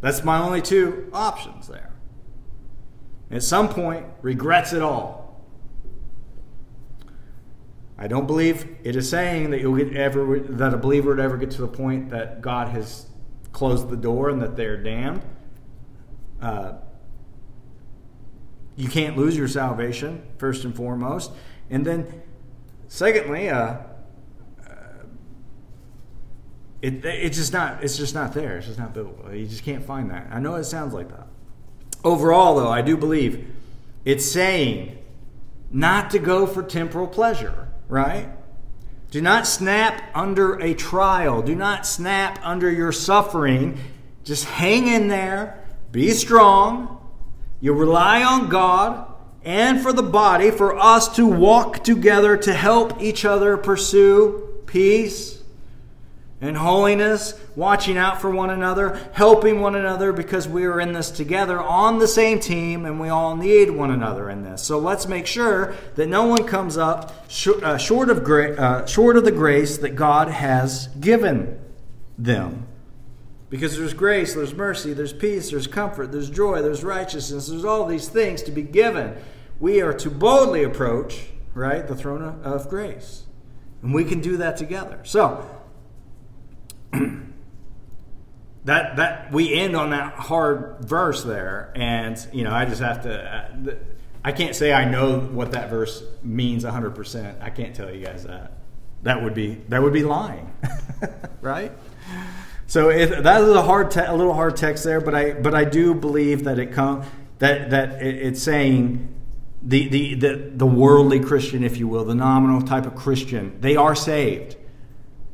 That's 0.00 0.22
my 0.22 0.38
only 0.38 0.62
two 0.62 1.10
options 1.12 1.68
there. 1.68 1.92
At 3.30 3.42
some 3.42 3.68
point, 3.68 4.06
regrets 4.22 4.72
it 4.72 4.82
all. 4.82 5.28
I 7.98 8.06
don't 8.06 8.26
believe 8.26 8.76
it 8.84 8.94
is 8.94 9.10
saying 9.10 9.50
that 9.50 9.60
you'll 9.60 9.76
get 9.76 9.94
ever 9.96 10.38
that 10.38 10.72
a 10.72 10.76
believer 10.76 11.10
would 11.10 11.20
ever 11.20 11.36
get 11.36 11.50
to 11.52 11.60
the 11.60 11.68
point 11.68 12.10
that 12.10 12.40
God 12.40 12.68
has 12.68 13.06
closed 13.50 13.90
the 13.90 13.96
door 13.96 14.30
and 14.30 14.40
that 14.40 14.56
they're 14.56 14.76
damned. 14.76 15.22
Uh, 16.40 16.74
you 18.76 18.88
can't 18.88 19.16
lose 19.16 19.36
your 19.36 19.48
salvation 19.48 20.22
first 20.38 20.64
and 20.64 20.76
foremost, 20.76 21.32
and 21.68 21.84
then 21.84 22.22
secondly, 22.86 23.48
uh, 23.48 23.78
it, 26.80 27.04
it's 27.04 27.36
just 27.36 27.52
not 27.52 27.82
it's 27.82 27.96
just 27.96 28.14
not 28.14 28.32
there. 28.34 28.58
It's 28.58 28.66
just 28.66 28.78
not 28.78 28.94
biblical. 28.94 29.34
You 29.34 29.46
just 29.46 29.64
can't 29.64 29.84
find 29.84 30.10
that. 30.10 30.28
I 30.30 30.40
know 30.40 30.54
it 30.56 30.64
sounds 30.64 30.94
like 30.94 31.08
that. 31.10 31.26
Overall, 32.04 32.56
though, 32.56 32.70
I 32.70 32.82
do 32.82 32.96
believe 32.96 33.52
it's 34.04 34.24
saying 34.24 34.98
not 35.70 36.10
to 36.10 36.18
go 36.18 36.46
for 36.46 36.62
temporal 36.62 37.08
pleasure, 37.08 37.68
right? 37.88 38.28
Do 39.10 39.20
not 39.20 39.46
snap 39.46 40.02
under 40.14 40.60
a 40.60 40.74
trial. 40.74 41.42
Do 41.42 41.54
not 41.54 41.86
snap 41.86 42.38
under 42.42 42.70
your 42.70 42.92
suffering. 42.92 43.78
Just 44.22 44.44
hang 44.44 44.86
in 44.86 45.08
there. 45.08 45.64
Be 45.90 46.10
strong 46.10 46.98
you 47.60 47.72
rely 47.72 48.22
on 48.22 48.48
God 48.48 49.12
and 49.42 49.80
for 49.80 49.92
the 49.92 50.02
body 50.02 50.50
for 50.50 50.76
us 50.76 51.08
to 51.16 51.26
walk 51.26 51.82
together 51.82 52.36
to 52.36 52.54
help 52.54 53.00
each 53.02 53.24
other 53.24 53.56
pursue 53.56 54.62
peace 54.66 55.37
and 56.40 56.56
holiness, 56.56 57.34
watching 57.56 57.98
out 57.98 58.20
for 58.20 58.30
one 58.30 58.50
another, 58.50 59.00
helping 59.12 59.60
one 59.60 59.74
another 59.74 60.12
because 60.12 60.46
we 60.46 60.64
are 60.64 60.80
in 60.80 60.92
this 60.92 61.10
together 61.10 61.60
on 61.60 61.98
the 61.98 62.06
same 62.06 62.38
team 62.38 62.84
and 62.84 63.00
we 63.00 63.08
all 63.08 63.36
need 63.36 63.70
one 63.70 63.90
another 63.90 64.30
in 64.30 64.44
this. 64.44 64.62
So 64.62 64.78
let's 64.78 65.08
make 65.08 65.26
sure 65.26 65.74
that 65.96 66.06
no 66.06 66.26
one 66.26 66.46
comes 66.46 66.78
up 66.78 67.12
uh, 67.62 67.76
short 67.76 68.08
of, 68.08 68.22
gra- 68.22 68.54
uh, 68.54 68.86
short 68.86 69.16
of 69.16 69.24
the 69.24 69.32
grace 69.32 69.78
that 69.78 69.90
God 69.90 70.28
has 70.28 70.86
given 71.00 71.58
them. 72.16 72.66
Because 73.50 73.76
there's 73.76 73.94
grace, 73.94 74.34
there's 74.34 74.54
mercy, 74.54 74.92
there's 74.92 75.12
peace, 75.12 75.50
there's 75.50 75.66
comfort, 75.66 76.12
there's 76.12 76.30
joy, 76.30 76.62
there's 76.62 76.84
righteousness, 76.84 77.48
there's 77.48 77.64
all 77.64 77.86
these 77.86 78.08
things 78.08 78.42
to 78.42 78.52
be 78.52 78.62
given. 78.62 79.16
We 79.58 79.80
are 79.80 79.94
to 79.94 80.10
boldly 80.10 80.62
approach, 80.62 81.30
right, 81.54 81.86
the 81.88 81.96
throne 81.96 82.22
of 82.44 82.68
grace. 82.68 83.24
And 83.82 83.94
we 83.94 84.04
can 84.04 84.20
do 84.20 84.36
that 84.36 84.56
together. 84.56 85.00
So, 85.04 85.57
that 88.64 88.96
that 88.96 89.32
we 89.32 89.54
end 89.54 89.76
on 89.76 89.90
that 89.90 90.14
hard 90.14 90.78
verse 90.80 91.22
there 91.24 91.72
and 91.74 92.26
you 92.32 92.44
know 92.44 92.52
i 92.52 92.64
just 92.64 92.80
have 92.80 93.02
to 93.02 93.34
uh, 93.36 93.74
i 94.24 94.32
can't 94.32 94.54
say 94.56 94.72
i 94.72 94.84
know 94.84 95.20
what 95.20 95.52
that 95.52 95.70
verse 95.70 96.02
means 96.22 96.64
100% 96.64 97.42
i 97.42 97.50
can't 97.50 97.74
tell 97.74 97.92
you 97.92 98.04
guys 98.04 98.24
that. 98.24 98.52
That 99.04 99.22
would 99.22 99.34
be 99.34 99.54
that 99.68 99.80
would 99.80 99.92
be 99.92 100.02
lying 100.02 100.52
right? 101.40 101.72
So 102.66 102.90
it, 102.90 103.22
that 103.22 103.40
is 103.42 103.48
a 103.48 103.62
hard, 103.62 103.90
te- 103.90 104.00
a 104.00 104.14
little 104.14 104.34
hard 104.34 104.56
text 104.56 104.84
there, 104.84 105.00
but 105.00 105.14
I, 105.14 105.32
but 105.32 105.54
I 105.54 105.64
do 105.64 105.94
believe 105.94 106.44
that 106.44 106.58
it 106.58 106.72
come 106.72 107.04
that 107.38 107.70
that 107.70 108.02
it, 108.02 108.16
it's 108.16 108.42
saying 108.42 109.14
the, 109.62 109.88
the 109.88 110.14
the 110.14 110.52
the 110.54 110.66
worldly 110.66 111.20
Christian, 111.20 111.64
if 111.64 111.78
you 111.78 111.88
will, 111.88 112.04
the 112.04 112.14
nominal 112.14 112.62
type 112.62 112.84
of 112.84 112.94
Christian, 112.94 113.58
they 113.60 113.76
are 113.76 113.94
saved, 113.94 114.56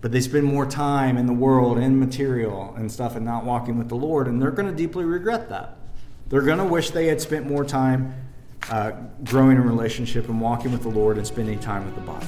but 0.04 0.12
they 0.12 0.20
spend 0.20 0.44
more 0.44 0.66
time 0.66 1.16
in 1.16 1.24
the 1.24 1.32
world 1.32 1.78
and 1.78 1.98
material 1.98 2.74
and 2.76 2.92
stuff, 2.92 3.16
and 3.16 3.24
not 3.24 3.42
walking 3.42 3.78
with 3.78 3.88
the 3.88 3.94
Lord, 3.94 4.28
and 4.28 4.42
they're 4.42 4.50
going 4.50 4.68
to 4.68 4.76
deeply 4.76 5.02
regret 5.02 5.48
that. 5.48 5.78
They're 6.28 6.42
going 6.42 6.58
to 6.58 6.64
wish 6.66 6.90
they 6.90 7.06
had 7.06 7.22
spent 7.22 7.46
more 7.46 7.64
time 7.64 8.12
uh, 8.70 8.90
growing 9.24 9.56
in 9.56 9.64
relationship 9.64 10.28
and 10.28 10.42
walking 10.42 10.72
with 10.72 10.82
the 10.82 10.90
Lord 10.90 11.16
and 11.16 11.26
spending 11.26 11.58
time 11.58 11.86
with 11.86 11.94
the 11.94 12.02
body. 12.02 12.26